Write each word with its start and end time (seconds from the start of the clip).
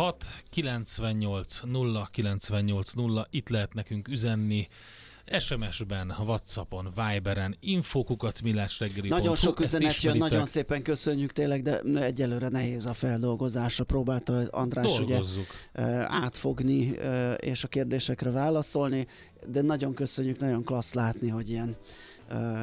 061 0.00 0.14
98 0.50 1.60
0 1.64 2.08
98 2.12 2.92
0, 2.92 3.26
itt 3.30 3.48
lehet 3.48 3.74
nekünk 3.74 4.08
üzenni, 4.08 4.68
SMS-ben, 5.38 6.14
Whatsappon, 6.18 6.92
Viberen, 6.94 7.56
infokukat 7.60 8.42
millásreggeli. 8.42 9.08
Nagyon 9.08 9.36
sok 9.36 9.60
üzenet 9.60 10.02
jön, 10.02 10.16
nagyon 10.16 10.46
szépen 10.46 10.82
köszönjük 10.82 11.32
tényleg, 11.32 11.62
de 11.62 11.80
egyelőre 11.80 12.48
nehéz 12.48 12.86
a 12.86 12.92
feldolgozásra. 12.92 13.84
Próbálta 13.84 14.42
András 14.50 14.96
Dolgozzuk. 14.96 15.46
ugye 15.74 15.86
átfogni 16.08 16.96
és 17.36 17.64
a 17.64 17.68
kérdésekre 17.68 18.30
válaszolni, 18.30 19.06
de 19.46 19.62
nagyon 19.62 19.94
köszönjük, 19.94 20.38
nagyon 20.38 20.64
klassz 20.64 20.94
látni, 20.94 21.28
hogy 21.28 21.50
ilyen 21.50 21.76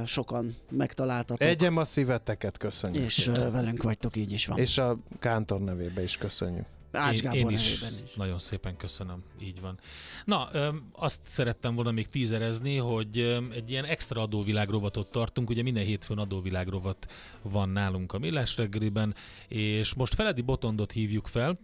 sokan 0.05 0.55
megtaláltatok. 0.69 1.47
Egyem 1.47 1.77
a 1.77 1.85
szíveteket 1.85 2.57
köszönjük. 2.57 3.03
És 3.03 3.25
velünk 3.51 3.83
vagytok, 3.83 4.15
így 4.15 4.31
is 4.31 4.45
van. 4.45 4.57
És 4.57 4.77
a 4.77 4.97
Kántor 5.19 5.61
nevébe 5.61 6.03
is 6.03 6.17
köszönjük. 6.17 6.65
Ács 6.97 7.21
Gábor 7.21 7.37
én, 7.37 7.47
én 7.47 7.53
is, 7.53 7.81
is. 8.03 8.13
Nagyon 8.15 8.39
szépen 8.39 8.77
köszönöm, 8.77 9.23
így 9.41 9.61
van. 9.61 9.79
Na, 10.25 10.49
öm, 10.51 10.89
azt 10.91 11.19
szerettem 11.27 11.75
volna 11.75 11.91
még 11.91 12.07
tízerezni, 12.07 12.77
hogy 12.77 13.19
öm, 13.19 13.51
egy 13.55 13.69
ilyen 13.69 13.85
extra 13.85 14.21
adóvilágrovatot 14.21 15.11
tartunk, 15.11 15.49
ugye 15.49 15.63
minden 15.63 15.83
hétfőn 15.83 16.17
adóvilágrovat 16.17 17.07
van 17.41 17.69
nálunk 17.69 18.13
a 18.13 18.19
Millás 18.19 18.57
reggeliben, 18.57 19.15
és 19.47 19.93
most 19.93 20.13
Feledi 20.13 20.41
Botondot 20.41 20.91
hívjuk 20.91 21.27
fel, 21.27 21.59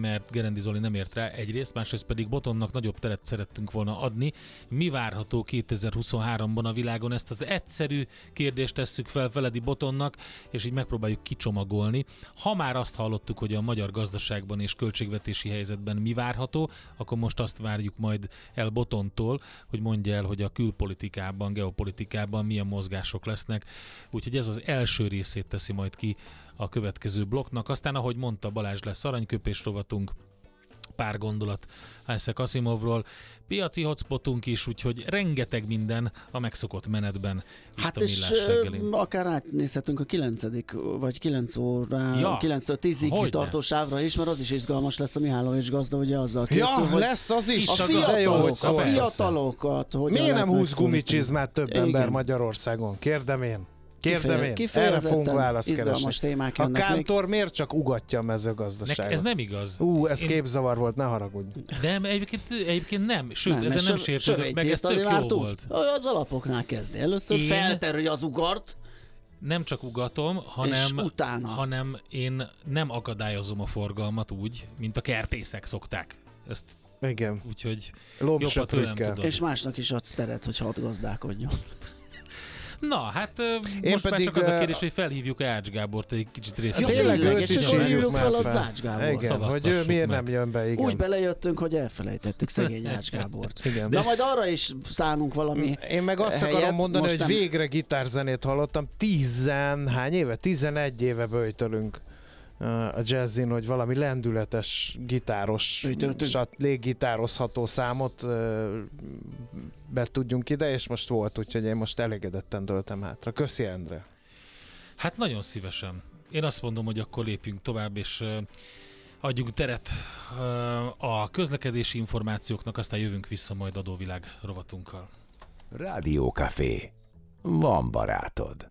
mert 0.00 0.30
Gerendi 0.30 0.60
Zoli 0.60 0.78
nem 0.78 0.94
ért 0.94 1.14
rá 1.14 1.28
egyrészt, 1.28 1.74
másrészt 1.74 2.04
pedig 2.04 2.28
Botondnak 2.28 2.72
nagyobb 2.72 2.98
teret 2.98 3.26
szerettünk 3.26 3.70
volna 3.70 4.00
adni. 4.00 4.32
Mi 4.68 4.88
várható 4.88 5.46
2023-ban 5.50 6.64
a 6.64 6.72
világon? 6.72 7.12
Ezt 7.12 7.30
az 7.30 7.44
egyszerű 7.44 8.06
kérdést 8.32 8.74
tesszük 8.74 9.08
fel 9.08 9.28
Feledi 9.28 9.58
Botonnak, 9.58 10.16
és 10.50 10.64
így 10.64 10.72
megpróbáljuk 10.72 11.22
kicsomagolni. 11.22 12.04
Ha 12.36 12.54
már 12.54 12.76
azt 12.76 12.94
hallottuk, 12.94 13.38
hogy 13.38 13.54
a 13.54 13.60
magyar 13.60 13.90
gazdaságban 13.90 14.60
és 14.60 14.69
költségvetési 14.74 15.48
helyzetben 15.48 15.96
mi 15.96 16.14
várható, 16.14 16.70
akkor 16.96 17.18
most 17.18 17.40
azt 17.40 17.58
várjuk 17.58 17.94
majd 17.96 18.28
el 18.54 18.68
Botontól, 18.68 19.40
hogy 19.66 19.80
mondja 19.80 20.14
el, 20.14 20.24
hogy 20.24 20.42
a 20.42 20.48
külpolitikában, 20.48 21.52
geopolitikában 21.52 22.44
milyen 22.44 22.66
mozgások 22.66 23.26
lesznek. 23.26 23.64
Úgyhogy 24.10 24.36
ez 24.36 24.48
az 24.48 24.62
első 24.64 25.08
részét 25.08 25.46
teszi 25.46 25.72
majd 25.72 25.96
ki 25.96 26.16
a 26.56 26.68
következő 26.68 27.24
blokknak. 27.24 27.68
Aztán, 27.68 27.94
ahogy 27.94 28.16
mondta 28.16 28.50
Balázs, 28.50 28.80
lesz 28.80 29.04
aranyköpés 29.04 29.64
rovatunk, 29.64 30.12
pár 31.00 31.18
gondolat 31.18 31.66
Isaac 32.16 32.38
Asimovról, 32.40 33.04
piaci 33.48 33.82
hotspotunk 33.82 34.46
is, 34.46 34.66
úgyhogy 34.66 35.04
rengeteg 35.06 35.66
minden 35.66 36.12
a 36.30 36.38
megszokott 36.38 36.88
menetben 36.88 37.42
itt 37.76 37.84
hát 37.84 37.96
a 37.96 38.00
és 38.00 38.30
reggelin. 38.46 38.92
akár 38.92 39.26
átnézhetünk 39.26 40.00
a 40.00 40.04
9. 40.04 40.42
vagy 40.98 41.18
9 41.18 41.56
órá, 41.56 42.18
ja, 42.18 42.36
9 42.36 42.64
10-ig 42.68 43.28
tartó 43.28 43.60
sávra 43.60 44.00
is, 44.00 44.16
mert 44.16 44.28
az 44.28 44.40
is 44.40 44.50
izgalmas 44.50 44.98
lesz 44.98 45.16
a 45.16 45.20
Mihálovics 45.20 45.70
gazda, 45.70 45.96
ugye 45.96 46.18
azzal 46.18 46.46
készül, 46.46 46.62
Ja, 46.64 46.88
hogy 46.88 47.00
lesz 47.00 47.30
az 47.30 47.48
is. 47.48 47.68
a 47.68 47.76
de 47.76 47.84
fiatalok, 47.84 48.20
jó, 48.20 48.32
hogy 48.32 48.58
a 48.62 48.80
fiatalokat, 48.80 49.92
hogy 49.92 50.12
Miért 50.12 50.34
nem 50.34 50.48
húz 50.48 50.74
gumicsizmát 50.74 51.50
több 51.50 51.68
Igen. 51.68 51.82
ember 51.82 52.08
Magyarországon? 52.08 52.98
Kérdem 52.98 53.42
én. 53.42 53.66
Kérdem 54.00 54.42
én. 54.42 54.54
Erre 54.72 55.00
fogunk 55.00 55.32
választ 55.32 55.74
keresni. 55.74 56.12
témák 56.20 56.58
A 56.58 56.62
jönnek 56.62 56.82
még. 56.82 56.92
kántor 56.92 57.26
miért 57.26 57.54
csak 57.54 57.72
ugatja 57.74 58.18
a 58.18 58.22
Nek, 58.22 58.30
mezőgazdaságot? 58.30 59.12
ez 59.12 59.20
nem 59.22 59.38
igaz. 59.38 59.80
Ú, 59.80 60.06
ez 60.06 60.22
Én- 60.22 60.28
képzavar 60.28 60.76
volt, 60.76 60.96
ne 60.96 61.04
haragudj. 61.04 61.58
Nem, 61.82 62.04
egyébként, 62.04 62.42
egyébként 62.50 63.06
nem. 63.06 63.30
Sőt, 63.34 63.54
nem, 63.54 63.64
ezen 63.64 63.82
nem 63.84 63.96
sértődök 63.96 64.54
meg, 64.54 64.70
ez 64.70 64.80
tök 64.80 64.98
jó 64.98 65.36
volt. 65.38 65.64
Az 65.68 66.04
alapoknál 66.04 66.64
kezdi. 66.66 66.98
Először 66.98 67.38
Én- 67.38 67.46
felterülj 67.46 68.06
az 68.06 68.22
ugart, 68.22 68.76
Nem 69.38 69.64
csak 69.64 69.82
ugatom, 69.82 70.36
hanem, 70.44 70.96
utána. 70.96 71.48
hanem 71.48 72.00
én 72.08 72.42
nem 72.64 72.90
akadályozom 72.90 73.60
a 73.60 73.66
forgalmat 73.66 74.30
úgy, 74.30 74.66
mint 74.78 74.96
a 74.96 75.00
kertészek 75.00 75.66
szokták. 75.66 76.14
Ezt 76.48 76.64
Igen. 77.00 77.42
úgyhogy 77.48 77.90
jobb, 78.20 78.28
ha 78.28 78.28
tőlem 78.28 78.40
Lobbsöprükkel. 78.40 79.08
tudod. 79.14 79.24
És 79.24 79.40
másnak 79.40 79.76
is 79.76 79.90
adsz 79.90 80.12
teret, 80.12 80.44
hogy 80.44 80.58
hadd 80.58 80.80
gazdálkodjon. 80.80 81.50
Na, 82.80 82.96
hát 83.00 83.30
ö, 83.36 83.56
most 83.90 84.02
pedig, 84.02 84.10
már 84.10 84.20
csak 84.20 84.36
az 84.36 84.46
a 84.46 84.56
kérdés, 84.58 84.78
hogy 84.78 84.92
felhívjuk 84.92 85.42
Ács 85.42 85.70
Gábort 85.70 86.12
egy 86.12 86.26
kicsit 86.32 86.56
Ja, 86.56 86.62
részt. 86.64 86.76
tényleg 86.86 87.18
tényleg, 87.18 87.34
őt 87.34 87.40
és 87.40 87.54
is 87.54 87.70
hívjuk 87.70 88.04
fel 88.04 88.34
a 88.34 88.42
fel. 88.42 88.52
Zács 88.52 88.80
Gábor. 88.82 89.08
Igen, 89.22 89.42
hogy 89.42 89.66
ő 89.66 89.82
miért 89.86 90.06
meg. 90.06 90.16
nem 90.22 90.28
jön 90.34 90.50
be, 90.50 90.70
igen. 90.70 90.84
Úgy 90.84 90.96
belejöttünk, 90.96 91.58
hogy 91.58 91.74
elfelejtettük 91.74 92.48
szegény 92.48 92.86
Ács 92.86 93.10
Gábort. 93.10 93.64
Igen. 93.70 93.90
De 93.90 94.02
majd 94.02 94.18
arra 94.20 94.46
is 94.46 94.70
szánunk 94.88 95.34
valami 95.34 95.74
Én 95.90 96.02
meg 96.02 96.20
azt 96.20 96.38
helyet, 96.38 96.56
akarom 96.56 96.74
mondani, 96.74 97.08
hogy 97.08 97.18
nem- 97.18 97.28
végre 97.28 97.66
gitárzenét 97.66 98.44
hallottam. 98.44 98.88
Tizen, 98.96 99.88
hány 99.88 100.12
éve? 100.12 100.36
11 100.36 101.02
éve 101.02 101.26
böjtölünk 101.26 102.00
a 102.94 103.00
jazzin, 103.02 103.50
hogy 103.50 103.66
valami 103.66 103.96
lendületes 103.96 104.96
gitáros, 105.06 105.86
sat, 106.18 106.54
léggitározható 106.56 107.66
számot 107.66 108.26
be 109.86 110.04
tudjunk 110.04 110.50
ide, 110.50 110.70
és 110.70 110.88
most 110.88 111.08
volt, 111.08 111.38
úgyhogy 111.38 111.64
én 111.64 111.76
most 111.76 111.98
elégedetten 111.98 112.64
döltem 112.64 113.02
hátra. 113.02 113.32
Köszi, 113.32 113.64
Endre. 113.64 114.04
Hát 114.96 115.16
nagyon 115.16 115.42
szívesen. 115.42 116.02
Én 116.30 116.44
azt 116.44 116.62
mondom, 116.62 116.84
hogy 116.84 116.98
akkor 116.98 117.24
lépjünk 117.24 117.62
tovább, 117.62 117.96
és 117.96 118.24
adjunk 119.20 119.52
teret 119.52 119.88
a 120.96 121.30
közlekedési 121.30 121.98
információknak, 121.98 122.78
aztán 122.78 123.00
jövünk 123.00 123.28
vissza 123.28 123.54
majd 123.54 123.76
adóvilág 123.76 124.24
rovatunkkal. 124.42 125.08
Rádiókafé. 125.76 126.92
Van 127.42 127.90
barátod. 127.90 128.70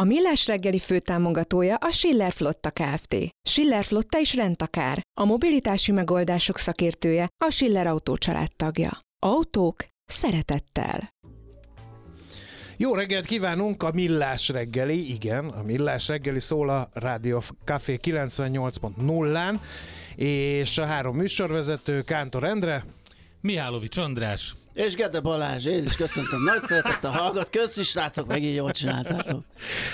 A 0.00 0.04
Millás 0.04 0.46
reggeli 0.46 0.78
főtámogatója 0.78 1.74
a 1.74 1.90
Schiller 1.90 2.32
Flotta 2.32 2.70
Kft. 2.70 3.16
Schiller 3.48 3.84
Flotta 3.84 4.18
is 4.18 4.34
rendtakár. 4.34 5.00
A 5.20 5.24
mobilitási 5.24 5.92
megoldások 5.92 6.58
szakértője 6.58 7.28
a 7.44 7.50
Schiller 7.50 7.86
Autó 7.86 8.16
tagja. 8.56 8.98
Autók 9.18 9.76
szeretettel. 10.06 11.10
Jó 12.76 12.94
reggelt 12.94 13.26
kívánunk 13.26 13.82
a 13.82 13.90
Millás 13.92 14.48
reggeli, 14.48 15.12
igen, 15.12 15.44
a 15.48 15.62
Millás 15.62 16.08
reggeli 16.08 16.40
szól 16.40 16.68
a 16.68 16.88
Rádió 16.92 17.42
Café 17.64 17.98
98.0-án, 18.02 19.60
és 20.16 20.78
a 20.78 20.86
három 20.86 21.16
műsorvezető 21.16 22.02
Kántor 22.02 22.44
Endre, 22.44 22.84
Mihálovics 23.40 23.96
András, 23.96 24.54
És 24.72 24.94
Gede 24.94 25.20
Balázs, 25.20 25.64
én 25.66 25.84
is 25.84 25.96
köszöntöm. 25.96 26.42
Nagy 26.42 26.60
szeretettel 26.60 27.10
hallgat. 27.10 27.50
Köszi, 27.50 27.82
srácok, 27.82 28.26
megint 28.26 28.54
jól 28.54 28.70
csináltátok. 28.72 29.42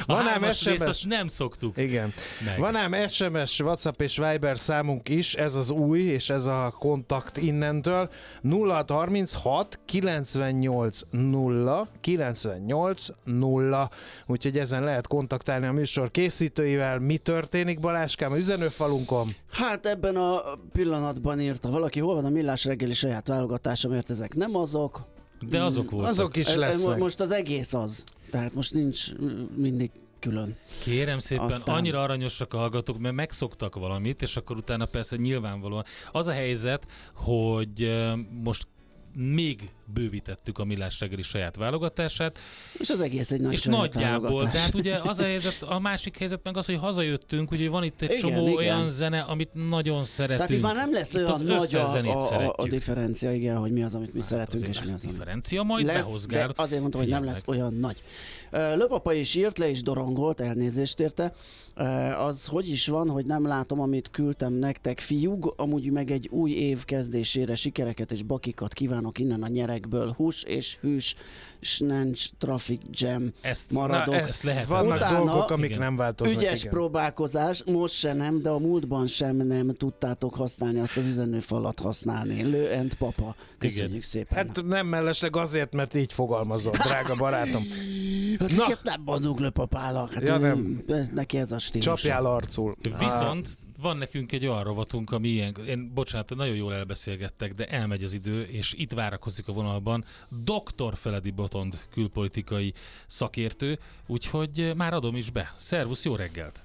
a 0.06 0.14
Van 0.14 0.26
ám 0.28 0.52
SMS. 0.52 0.80
azt 0.80 1.06
nem 1.06 1.28
szoktuk. 1.28 1.76
Igen. 1.76 2.12
Meg. 2.44 2.58
Van 2.58 2.76
ám 2.76 3.08
SMS, 3.08 3.60
WhatsApp 3.60 4.00
és 4.00 4.16
Viber 4.16 4.58
számunk 4.58 5.08
is, 5.08 5.34
ez 5.34 5.54
az 5.54 5.70
új, 5.70 6.00
és 6.00 6.30
ez 6.30 6.46
a 6.46 6.74
kontakt 6.78 7.36
innentől. 7.36 8.10
0636 8.42 9.78
98 9.84 11.00
0 11.10 11.88
98 12.00 13.06
0. 13.24 13.90
Úgyhogy 14.26 14.58
ezen 14.58 14.84
lehet 14.84 15.06
kontaktálni 15.06 15.66
a 15.66 15.72
műsor 15.72 16.10
készítőivel. 16.10 16.98
Mi 16.98 17.16
történik 17.16 17.80
Baláskám 17.80 18.32
a 18.32 18.36
üzenőfalunkon? 18.36 19.34
Hát 19.52 19.86
ebben 19.86 20.16
a 20.16 20.40
pillanatban 20.72 21.40
írta 21.40 21.70
valaki, 21.70 22.00
hol 22.00 22.14
van 22.14 22.24
a 22.24 22.28
millás 22.28 22.64
reggeli 22.64 22.94
saját 22.94 23.28
válogatása, 23.28 23.88
mert 23.88 24.10
ezek 24.10 24.34
nem 24.34 24.54
azok. 24.66 25.04
De 25.50 25.62
azok 25.62 25.90
voltak. 25.90 26.10
Azok 26.10 26.36
is 26.36 26.46
Ez- 26.46 26.52
ez 26.52 26.58
lesznek. 26.58 26.98
Most 26.98 27.20
az 27.20 27.30
egész 27.30 27.72
az. 27.74 28.04
Tehát 28.30 28.54
most 28.54 28.74
nincs 28.74 29.12
mindig 29.56 29.90
külön. 30.20 30.56
Kérem 30.82 31.18
szépen, 31.18 31.44
Aztán- 31.44 31.76
annyira 31.76 32.02
aranyosak 32.02 32.54
a 32.54 32.56
hallgatók, 32.56 32.98
mert 32.98 33.14
megszoktak 33.14 33.74
valamit, 33.74 34.22
és 34.22 34.36
akkor 34.36 34.56
utána 34.56 34.84
persze 34.86 35.16
nyilvánvalóan. 35.16 35.84
Az 36.12 36.26
a 36.26 36.32
helyzet, 36.32 36.86
hogy 37.14 37.92
most 38.42 38.66
még 39.14 39.70
bővítettük 39.86 40.58
a 40.58 40.64
Millás 40.64 41.00
reggeli 41.00 41.22
saját 41.22 41.56
válogatását, 41.56 42.38
És 42.78 42.90
az 42.90 43.00
egész 43.00 43.30
egy 43.30 43.40
nagy 43.40 43.52
és 43.52 43.64
nagyjából, 43.64 44.20
válogatás. 44.20 44.52
de 44.52 44.58
hát 44.58 44.74
ugye 44.74 44.96
az 45.10 45.18
a 45.18 45.22
helyzet, 45.22 45.62
a 45.62 45.78
másik 45.78 46.16
helyzet 46.18 46.40
meg 46.42 46.56
az, 46.56 46.66
hogy 46.66 46.76
hazajöttünk, 46.76 47.50
ugye 47.50 47.68
van 47.68 47.84
itt 47.84 48.02
egy 48.02 48.10
Igen, 48.10 48.20
csomó 48.20 48.42
igen. 48.42 48.56
olyan 48.56 48.88
zene, 48.88 49.20
amit 49.20 49.50
nagyon 49.68 50.02
szeretünk. 50.02 50.38
Tehát 50.38 50.52
itt 50.52 50.62
már 50.62 50.74
nem 50.74 50.92
lesz 50.92 51.14
Itt 51.14 51.26
olyan 51.26 51.44
nagy 51.44 51.74
a, 51.74 51.94
a, 51.94 52.46
a, 52.46 52.54
a 52.56 52.68
differencia, 52.68 53.32
igen, 53.32 53.56
hogy 53.56 53.70
mi 53.70 53.82
az, 53.82 53.94
amit 53.94 54.12
mi 54.12 54.20
Hát 54.20 54.28
szeretünk, 54.28 54.68
és 54.68 54.82
mi 54.82 54.92
az, 54.92 55.02
differencia, 55.02 55.62
majd 55.62 55.86
lesz, 55.86 55.96
behozgál. 55.96 56.46
de 56.46 56.62
azért 56.62 56.80
mondtam, 56.80 57.00
hogy 57.00 57.10
nem 57.10 57.24
lesz 57.24 57.42
olyan 57.46 57.74
nagy. 57.74 58.02
Löpapa 58.50 59.12
is 59.12 59.34
írt 59.34 59.58
le, 59.58 59.70
és 59.70 59.82
dorongolt, 59.82 60.40
elnézést 60.40 61.00
érte. 61.00 61.32
Az 62.18 62.46
hogy 62.46 62.68
is 62.68 62.86
van, 62.88 63.08
hogy 63.08 63.26
nem 63.26 63.46
látom, 63.46 63.80
amit 63.80 64.10
küldtem 64.10 64.52
nektek, 64.52 65.00
fiúg, 65.00 65.54
amúgy 65.56 65.90
meg 65.90 66.10
egy 66.10 66.28
új 66.30 66.50
év 66.50 66.84
kezdésére 66.84 67.54
sikereket 67.54 68.12
és 68.12 68.22
bakikat 68.22 68.72
kívánok 68.72 69.18
innen 69.18 69.42
a 69.42 69.48
tömegekből, 69.80 70.12
hús 70.16 70.42
és 70.42 70.76
hűs, 70.80 71.14
snench, 71.60 72.30
traffic 72.38 72.80
jam 72.90 73.32
Ezt, 73.40 73.70
maradok. 73.70 74.14
Na, 74.14 74.20
ezt 74.20 74.28
ez 74.28 74.42
lehet. 74.44 74.66
vannak 74.66 74.96
Utána- 74.96 75.16
dolgok, 75.24 75.50
amik 75.50 75.68
Igen. 75.70 75.78
nem 75.78 75.96
változnak. 75.96 76.40
Ügyes 76.42 76.60
igen. 76.60 76.72
próbálkozás, 76.72 77.62
most 77.64 77.94
se 77.94 78.12
nem, 78.12 78.42
de 78.42 78.48
a 78.48 78.58
múltban 78.58 79.06
sem 79.06 79.36
nem 79.36 79.74
tudtátok 79.74 80.34
használni, 80.34 80.78
azt 80.80 80.96
az 80.96 81.06
üzenőfalat 81.06 81.80
használni. 81.80 82.42
Lő 82.42 82.72
and 82.72 82.94
papa. 82.94 83.34
Köszönjük 83.58 83.88
Igen. 83.88 84.00
szépen. 84.00 84.36
Hát 84.46 84.62
nem 84.64 84.86
mellesleg 84.86 85.36
azért, 85.36 85.74
mert 85.74 85.94
így 85.94 86.12
fogalmazol, 86.12 86.72
drága 86.72 87.14
barátom. 87.14 87.62
Hát 88.38 88.56
Na. 88.56 88.64
nem 88.82 89.02
mondunk 89.04 89.40
le 89.40 89.50
papának. 89.50 90.12
Hát 90.12 90.28
Ja, 90.28 90.36
nem. 90.38 90.82
Ez, 90.88 91.08
neki 91.14 91.38
ez 91.38 91.52
a 91.52 91.58
stílus. 91.58 91.84
Csapjál 91.86 92.26
arcul. 92.26 92.76
Viszont 92.98 93.48
van 93.76 93.96
nekünk 93.96 94.32
egy 94.32 94.46
olyan 94.46 94.62
rovatunk, 94.62 95.10
ami 95.10 95.28
ilyen, 95.28 95.56
én, 95.66 95.92
bocsánat, 95.94 96.34
nagyon 96.34 96.56
jól 96.56 96.74
elbeszélgettek, 96.74 97.54
de 97.54 97.66
elmegy 97.66 98.04
az 98.04 98.12
idő, 98.14 98.42
és 98.42 98.72
itt 98.72 98.92
várakozik 98.92 99.48
a 99.48 99.52
vonalban 99.52 100.04
Dr. 100.28 100.96
Feledi 100.96 101.30
Botond 101.30 101.80
külpolitikai 101.92 102.72
szakértő, 103.06 103.78
úgyhogy 104.06 104.72
már 104.76 104.94
adom 104.94 105.16
is 105.16 105.30
be. 105.30 105.54
Szervusz, 105.56 106.04
jó 106.04 106.14
reggelt! 106.14 106.60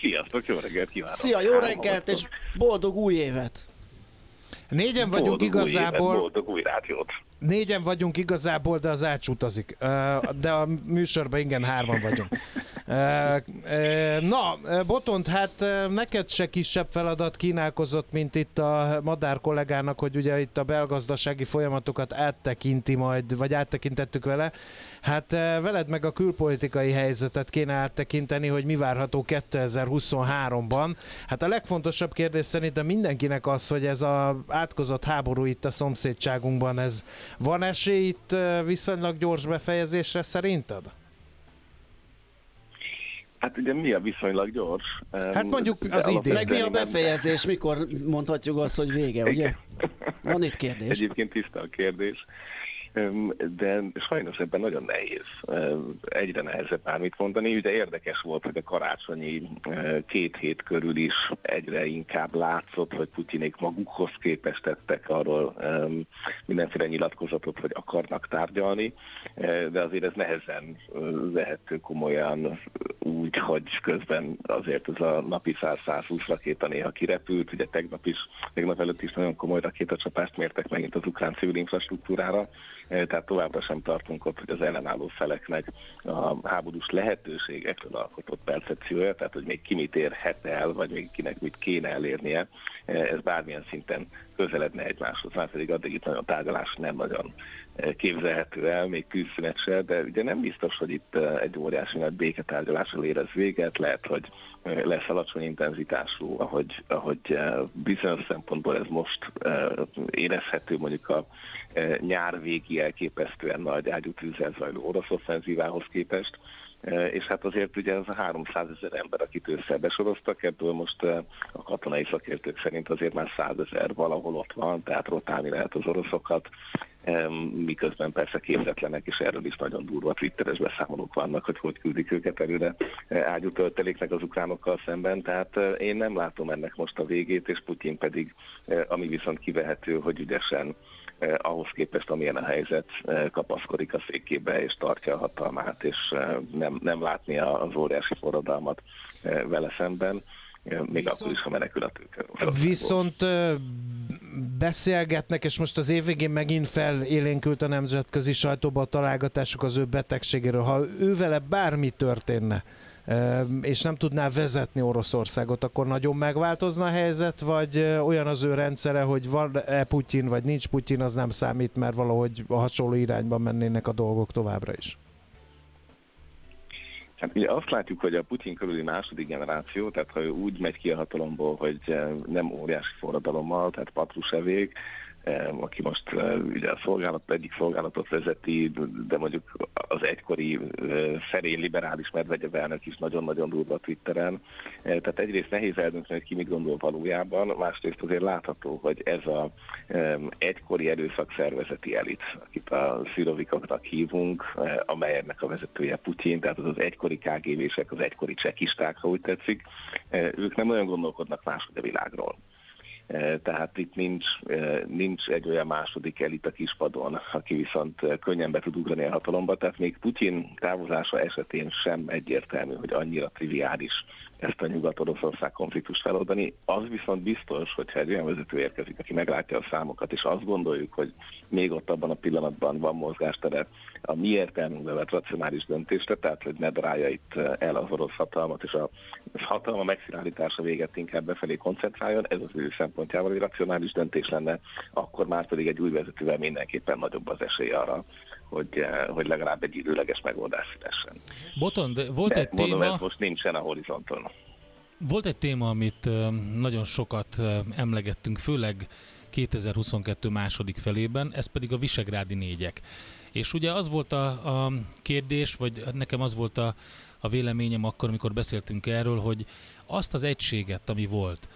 Sziasztok, 0.00 0.46
jó 0.46 0.58
reggelt 0.58 0.90
kívánok! 0.90 1.16
Szia, 1.16 1.40
jó 1.40 1.58
reggelt, 1.58 2.08
és 2.08 2.22
boldog 2.54 2.96
új 2.96 3.14
évet! 3.14 3.64
Négyen 4.72 5.10
vagyunk 5.10 5.38
Boldog 5.38 5.54
új 5.54 5.70
évet, 5.70 5.80
igazából, 5.80 6.16
Boldog 6.16 6.48
új 6.48 6.62
rádiót! 6.62 7.12
négyen 7.46 7.82
vagyunk 7.82 8.16
igazából, 8.16 8.78
de 8.78 8.88
az 8.88 9.04
ács 9.04 9.28
utazik. 9.28 9.76
De 10.40 10.50
a 10.50 10.68
műsorban 10.84 11.40
igen, 11.40 11.64
hárman 11.64 12.00
vagyunk. 12.00 12.28
Na, 14.28 14.58
Botont, 14.86 15.28
hát 15.28 15.50
neked 15.88 16.28
se 16.28 16.50
kisebb 16.50 16.86
feladat 16.90 17.36
kínálkozott, 17.36 18.12
mint 18.12 18.34
itt 18.34 18.58
a 18.58 19.00
Madár 19.02 19.40
kollégának, 19.40 19.98
hogy 19.98 20.16
ugye 20.16 20.40
itt 20.40 20.58
a 20.58 20.62
belgazdasági 20.62 21.44
folyamatokat 21.44 22.12
áttekinti 22.12 22.94
majd, 22.94 23.36
vagy 23.36 23.54
áttekintettük 23.54 24.24
vele. 24.24 24.52
Hát 25.00 25.30
veled 25.30 25.88
meg 25.88 26.04
a 26.04 26.12
külpolitikai 26.12 26.92
helyzetet 26.92 27.50
kéne 27.50 27.72
áttekinteni, 27.72 28.48
hogy 28.48 28.64
mi 28.64 28.76
várható 28.76 29.24
2023-ban. 29.28 30.94
Hát 31.26 31.42
a 31.42 31.48
legfontosabb 31.48 32.12
kérdés 32.12 32.46
szerintem 32.46 32.86
mindenkinek 32.86 33.46
az, 33.46 33.68
hogy 33.68 33.86
ez 33.86 34.02
a 34.02 34.36
átkozott 34.62 35.04
háború 35.04 35.44
itt 35.44 35.64
a 35.64 35.70
szomszédságunkban, 35.70 36.78
ez 36.78 37.04
van 37.38 37.62
esély 37.62 38.06
itt 38.06 38.36
viszonylag 38.64 39.18
gyors 39.18 39.46
befejezésre 39.46 40.22
szerinted? 40.22 40.84
Hát 43.38 43.58
ugye 43.58 43.74
mi 43.74 43.92
a 43.92 44.00
viszonylag 44.00 44.50
gyors? 44.50 45.02
Hát 45.10 45.44
mondjuk 45.44 45.76
az 45.80 45.88
idén. 45.88 46.02
alapvetően 46.02 46.34
Meg 46.34 46.48
mi 46.48 46.60
a 46.60 46.70
befejezés, 46.70 47.46
mikor 47.46 47.86
mondhatjuk 48.06 48.58
azt, 48.58 48.76
hogy 48.76 48.92
vége, 48.92 49.22
ugye? 49.22 49.54
Van 50.22 50.42
itt 50.42 50.56
kérdés. 50.56 50.88
Egyébként 50.88 51.30
tiszta 51.30 51.60
a 51.60 51.66
kérdés. 51.66 52.26
De 53.56 53.82
sajnos 53.94 54.38
ebben 54.38 54.60
nagyon 54.60 54.84
nehéz. 54.84 55.26
Egyre 56.02 56.42
nehezebb 56.42 56.82
bármit 56.82 57.18
mondani. 57.18 57.56
Ugye 57.56 57.70
érdekes 57.70 58.20
volt, 58.20 58.44
hogy 58.44 58.56
a 58.56 58.62
karácsonyi 58.62 59.48
két 60.06 60.36
hét 60.36 60.62
körül 60.62 60.96
is 60.96 61.32
egyre 61.42 61.84
inkább 61.84 62.34
látszott, 62.34 62.92
hogy 62.92 63.08
Putyinék 63.08 63.56
magukhoz 63.56 64.10
képest 64.20 64.62
tettek 64.62 65.08
arról 65.08 65.56
mindenféle 66.46 66.86
nyilatkozatot, 66.86 67.58
hogy 67.58 67.70
akarnak 67.74 68.28
tárgyalni, 68.28 68.94
de 69.70 69.80
azért 69.80 70.04
ez 70.04 70.12
nehezen 70.14 70.76
ö, 70.92 71.30
vehető 71.32 71.76
komolyan 71.76 72.58
úgy, 73.12 73.36
hogy 73.36 73.80
közben 73.82 74.38
azért 74.42 74.88
ez 74.88 75.00
a 75.00 75.20
napi 75.20 75.56
100-120 75.60 76.24
rakéta 76.26 76.68
néha 76.68 76.90
kirepült, 76.90 77.52
ugye 77.52 77.64
tegnap 77.64 78.06
is, 78.06 78.16
tegnap 78.54 78.80
előtt 78.80 79.02
is 79.02 79.12
nagyon 79.12 79.36
komoly 79.36 79.60
rakétacsapást 79.60 80.36
mértek 80.36 80.68
megint 80.68 80.94
az 80.94 81.06
ukrán 81.06 81.34
civil 81.34 81.54
infrastruktúrára, 81.54 82.48
Eh, 82.92 83.06
tehát 83.06 83.26
továbbra 83.26 83.60
sem 83.60 83.82
tartunk 83.82 84.24
ott, 84.26 84.38
hogy 84.38 84.50
az 84.50 84.60
ellenálló 84.60 85.06
feleknek 85.06 85.66
a 86.02 86.48
háborús 86.48 86.90
lehetőségekről 86.90 87.94
alkotott 87.94 88.40
percepciója, 88.44 89.14
tehát 89.14 89.32
hogy 89.32 89.44
még 89.44 89.62
ki 89.62 89.74
mit 89.74 89.96
érhet 89.96 90.44
el, 90.44 90.72
vagy 90.72 90.90
még 90.90 91.10
kinek 91.10 91.40
mit 91.40 91.56
kéne 91.56 91.88
elérnie, 91.88 92.48
eh, 92.84 93.10
ez 93.10 93.20
bármilyen 93.20 93.64
szinten 93.68 94.08
közeledne 94.36 94.84
egymáshoz, 94.84 95.32
már 95.34 95.50
pedig 95.50 95.70
addig 95.70 95.92
itt 95.92 96.04
nagyon 96.04 96.24
tárgyalás 96.24 96.74
nem 96.74 96.96
nagyon 96.96 97.34
eh, 97.76 97.92
képzelhető 97.92 98.68
el, 98.68 98.88
még 98.88 99.06
tűzszünet 99.06 99.58
se, 99.58 99.82
de 99.82 100.02
ugye 100.02 100.22
nem 100.22 100.40
biztos, 100.40 100.76
hogy 100.76 100.90
itt 100.90 101.14
eh, 101.14 101.40
egy 101.40 101.58
óriási 101.58 101.98
nagy 101.98 102.12
béketárgyalással 102.12 103.04
érez 103.04 103.30
véget, 103.34 103.78
lehet, 103.78 104.06
hogy 104.06 104.28
eh, 104.62 104.84
lesz 104.84 105.08
alacsony 105.08 105.42
intenzitású, 105.42 106.40
ahogy, 106.40 106.84
ahogy 106.86 107.38
bizonyos 107.72 108.24
szempontból 108.28 108.76
ez 108.76 108.86
most 108.88 109.32
érezhető 110.10 110.78
mondjuk 110.78 111.08
a 111.08 111.26
nyár 112.00 112.40
végi 112.40 112.80
elképesztően 112.80 113.60
nagy 113.60 113.90
ágyútűzzel 113.90 114.54
zajló 114.58 114.86
orosz 114.88 115.10
offenzívához 115.10 115.84
képest, 115.90 116.38
és 116.90 117.24
hát 117.26 117.44
azért 117.44 117.76
ugye 117.76 117.94
ez 117.94 118.08
a 118.08 118.14
300 118.14 118.66
ezer 118.70 118.92
ember, 118.94 119.20
akit 119.20 119.48
ősszel 119.48 119.78
besoroztak, 119.78 120.42
ebből 120.42 120.72
most 120.72 121.02
a 121.52 121.62
katonai 121.62 122.04
szakértők 122.04 122.58
szerint 122.58 122.88
azért 122.88 123.14
már 123.14 123.28
100 123.36 123.58
ezer 123.58 123.94
valahol 123.94 124.34
ott 124.34 124.52
van, 124.52 124.82
tehát 124.82 125.08
rotálni 125.08 125.48
lehet 125.48 125.74
az 125.74 125.86
oroszokat, 125.86 126.48
miközben 127.52 128.12
persze 128.12 128.38
képzetlenek, 128.38 129.06
és 129.06 129.18
erről 129.18 129.44
is 129.44 129.56
nagyon 129.56 129.86
durva 129.86 130.12
twitteres 130.12 130.58
beszámolók 130.58 131.14
vannak, 131.14 131.44
hogy 131.44 131.58
hogy 131.58 131.78
küldik 131.78 132.12
őket 132.12 132.40
előre 132.40 132.74
ágyútölteléknek 133.08 134.10
az 134.10 134.22
ukránokkal 134.22 134.80
szemben, 134.84 135.22
tehát 135.22 135.56
eh, 135.56 135.74
én 135.78 135.96
nem 135.96 136.16
látom 136.16 136.50
ennek 136.50 136.76
most 136.76 136.98
a 136.98 137.04
végét, 137.04 137.48
és 137.48 137.62
Putyin 137.64 137.98
pedig, 137.98 138.34
ami 138.88 139.06
viszont 139.06 139.38
kivehető, 139.38 139.98
hogy 139.98 140.20
ügyesen 140.20 140.74
ahhoz 141.36 141.68
képest, 141.74 142.10
amilyen 142.10 142.36
a 142.36 142.44
helyzet, 142.44 142.86
eh, 143.04 143.30
kapaszkodik 143.30 143.94
a 143.94 144.02
székébe 144.10 144.62
és 144.62 144.74
tartja 144.78 145.14
a 145.14 145.18
hatalmát, 145.18 145.84
és 145.84 145.96
eh, 146.10 146.36
nem, 146.52 146.78
nem 146.82 147.02
látni 147.02 147.38
az 147.38 147.74
óriási 147.76 148.14
forradalmat 148.14 148.82
eh, 149.22 149.42
vele 149.44 149.72
szemben, 149.76 150.22
eh, 150.64 150.80
még 150.80 150.92
Viszont- 150.92 151.20
akkor 151.20 151.32
is, 151.32 151.42
ha 151.42 151.50
menekül 151.50 151.82
a 151.82 151.88
tőke. 151.88 152.24
Viszont 152.62 153.16
beszélgetnek, 154.58 155.44
és 155.44 155.58
most 155.58 155.78
az 155.78 155.88
év 155.88 156.04
végén 156.04 156.30
megint 156.30 156.68
felélénkült 156.68 157.62
a 157.62 157.66
nemzetközi 157.66 158.32
sajtóba 158.32 158.80
a 158.80 158.84
találgatások 158.84 159.62
az 159.62 159.76
ő 159.76 159.84
betegségéről. 159.84 160.62
Ha 160.62 160.84
ő 160.98 161.14
vele 161.16 161.38
bármi 161.38 161.90
történne, 161.90 162.64
és 163.62 163.82
nem 163.82 163.96
tudná 163.96 164.28
vezetni 164.28 164.80
Oroszországot, 164.80 165.64
akkor 165.64 165.86
nagyon 165.86 166.16
megváltozna 166.16 166.84
a 166.84 166.88
helyzet, 166.88 167.40
vagy 167.40 167.78
olyan 167.78 168.26
az 168.26 168.44
ő 168.44 168.54
rendszere, 168.54 169.02
hogy 169.02 169.30
van-e 169.30 169.84
Putyin, 169.84 170.26
vagy 170.26 170.44
nincs 170.44 170.66
Putyin, 170.66 171.00
az 171.00 171.14
nem 171.14 171.30
számít, 171.30 171.76
mert 171.76 171.94
valahogy 171.94 172.44
a 172.48 172.54
hasonló 172.54 172.94
irányba 172.94 173.38
mennének 173.38 173.86
a 173.86 173.92
dolgok 173.92 174.32
továbbra 174.32 174.72
is. 174.76 174.98
Hát 177.16 177.36
ugye 177.36 177.52
azt 177.52 177.70
látjuk, 177.70 178.00
hogy 178.00 178.14
a 178.14 178.22
Putyin 178.22 178.54
körüli 178.54 178.82
második 178.82 179.26
generáció, 179.26 179.90
tehát 179.90 180.10
ha 180.10 180.20
ő 180.20 180.28
úgy 180.28 180.60
megy 180.60 180.78
ki 180.78 180.90
a 180.90 180.96
hatalomból, 180.96 181.56
hogy 181.56 181.80
nem 182.26 182.50
óriási 182.52 182.94
forradalommal, 182.98 183.70
tehát 183.70 183.90
Patrusevék, 183.90 184.72
aki 185.60 185.82
most 185.82 186.12
eh, 186.12 186.44
ugye 186.44 186.70
a 186.70 186.78
szolgálat, 186.82 187.30
egyik 187.30 187.52
szolgálatot 187.52 188.08
vezeti, 188.08 188.72
de 189.08 189.18
mondjuk 189.18 189.68
az 189.72 190.02
egykori 190.02 190.58
eh, 190.58 191.20
szerény 191.30 191.60
liberális 191.60 192.10
Medvegyev 192.10 192.54
elnök 192.54 192.86
is 192.86 192.96
nagyon-nagyon 192.96 193.48
durva 193.48 193.78
Twitteren. 193.78 194.42
Eh, 194.82 195.00
Tehát 195.00 195.18
egyrészt 195.18 195.50
nehéz 195.50 195.76
eldönteni, 195.76 196.18
hogy 196.20 196.28
ki 196.28 196.34
mit 196.34 196.48
gondol 196.48 196.76
valójában, 196.76 197.46
másrészt 197.58 198.02
azért 198.02 198.22
látható, 198.22 198.78
hogy 198.82 199.02
ez 199.04 199.26
a 199.26 199.50
egykori 200.38 200.88
erőszakszervezeti 200.88 201.96
elit, 201.96 202.22
akit 202.44 202.70
a 202.70 203.02
szirovikoknak 203.14 203.84
hívunk, 203.84 204.44
amelynek 204.86 205.42
a 205.42 205.46
vezetője 205.46 205.96
Putyin, 205.96 206.40
tehát 206.40 206.58
az 206.58 206.64
az 206.64 206.78
egykori 206.80 207.18
KGB-sek, 207.18 207.92
az 207.92 208.00
egykori 208.00 208.34
csekisták, 208.34 208.96
ha 208.98 209.08
úgy 209.08 209.20
tetszik, 209.20 209.62
ők 210.34 210.56
nem 210.56 210.70
olyan 210.70 210.86
gondolkodnak 210.86 211.44
máshogy 211.44 211.78
a 211.78 211.80
világról. 211.80 212.36
Eh, 213.12 213.38
Tehát 213.42 213.78
itt 213.78 213.94
nincs, 213.94 214.24
nincs 214.86 215.28
egy 215.28 215.48
olyan 215.48 215.66
második 215.66 216.20
elit 216.20 216.46
a 216.46 216.50
kispadon, 216.50 217.18
aki 217.32 217.54
viszont 217.54 218.18
könnyen 218.20 218.50
be 218.50 218.60
tud 218.60 218.76
ugrani 218.76 219.04
a 219.04 219.10
hatalomba, 219.10 219.54
tehát 219.56 219.78
még 219.78 219.98
Putyin 219.98 220.54
távozása 220.60 221.20
esetén 221.20 221.70
sem 221.70 222.04
egyértelmű, 222.06 222.74
hogy 222.74 222.92
annyira 222.92 223.30
triviális 223.34 224.04
ezt 224.38 224.60
a 224.60 224.66
nyugat-oroszország 224.66 225.52
konfliktust 225.52 226.02
feloldani. 226.02 226.54
Az 226.64 226.88
viszont 226.88 227.22
biztos, 227.22 227.74
hogyha 227.74 227.98
egy 227.98 228.08
olyan 228.08 228.24
vezető 228.24 228.58
érkezik, 228.58 228.98
aki 228.98 229.12
meglátja 229.12 229.58
a 229.58 229.66
számokat, 229.70 230.12
és 230.12 230.22
azt 230.22 230.44
gondoljuk, 230.44 230.92
hogy 230.92 231.12
még 231.48 231.72
ott 231.72 231.90
abban 231.90 232.10
a 232.10 232.14
pillanatban 232.14 232.78
van 232.78 232.94
mozgástere 232.96 233.66
a 234.02 234.14
mi 234.14 234.28
értelmünkbe 234.28 234.92
vett 234.92 235.10
racionális 235.10 235.64
döntésre, 235.64 236.14
tehát 236.14 236.42
hogy 236.42 236.54
ne 236.58 236.70
darálja 236.70 237.08
itt 237.08 237.34
eh, 237.34 237.52
el 237.58 237.76
az 237.76 237.90
orosz 237.90 238.14
hatalmat, 238.16 238.62
és 238.62 238.72
a 238.72 238.90
hatalma 239.32 239.84
megszilárdítása 239.84 240.62
véget 240.62 240.96
inkább 240.96 241.24
befelé 241.24 241.56
koncentráljon, 241.56 242.26
ez 242.28 242.38
az 242.40 242.50
ő 242.54 242.72
szempontjából 242.76 243.32
egy 243.32 243.38
racionális 243.38 243.92
döntés 243.92 244.28
lenne, 244.28 244.58
akkor 244.92 245.26
már 245.26 245.46
pedig 245.46 245.66
egy 245.66 245.80
új 245.80 245.90
vezetővel 245.90 246.38
mindenképpen 246.38 246.98
nagyobb 246.98 247.28
az 247.28 247.40
esély 247.40 247.70
arra, 247.70 248.04
hogy, 248.48 248.68
eh, 248.78 249.06
hogy 249.06 249.26
legalább 249.26 249.62
egy 249.62 249.76
időleges 249.76 250.20
megoldás 250.20 250.66
szülessen. 250.72 251.16
Botond, 251.58 252.14
volt 252.14 252.32
De 252.32 252.40
egy 252.40 252.48
mondom, 252.52 252.80
téma... 252.80 252.94
ez 252.94 253.00
most 253.00 253.18
nincsen 253.18 253.54
a 253.54 253.58
horizonton. 253.58 254.30
Volt 255.08 255.26
egy 255.26 255.36
téma, 255.36 255.68
amit 255.68 256.06
ö, 256.06 256.30
nagyon 256.58 256.84
sokat 256.84 257.36
emlegettünk, 257.76 258.38
főleg 258.38 258.86
2022 259.30 260.28
második 260.28 260.76
felében, 260.76 261.32
ez 261.34 261.46
pedig 261.46 261.72
a 261.72 261.76
Visegrádi 261.76 262.34
négyek. 262.34 262.80
És 263.32 263.54
ugye 263.54 263.72
az 263.72 263.88
volt 263.88 264.12
a, 264.12 264.64
a 264.64 264.72
kérdés, 265.02 265.54
vagy 265.54 265.84
nekem 265.92 266.20
az 266.20 266.34
volt 266.34 266.58
a, 266.58 266.74
a 267.18 267.28
véleményem 267.28 267.84
akkor, 267.84 268.08
amikor 268.08 268.32
beszéltünk 268.32 268.86
erről, 268.86 269.20
hogy 269.20 269.46
azt 269.86 270.14
az 270.14 270.22
egységet, 270.22 270.88
ami 270.88 271.06
volt, 271.06 271.48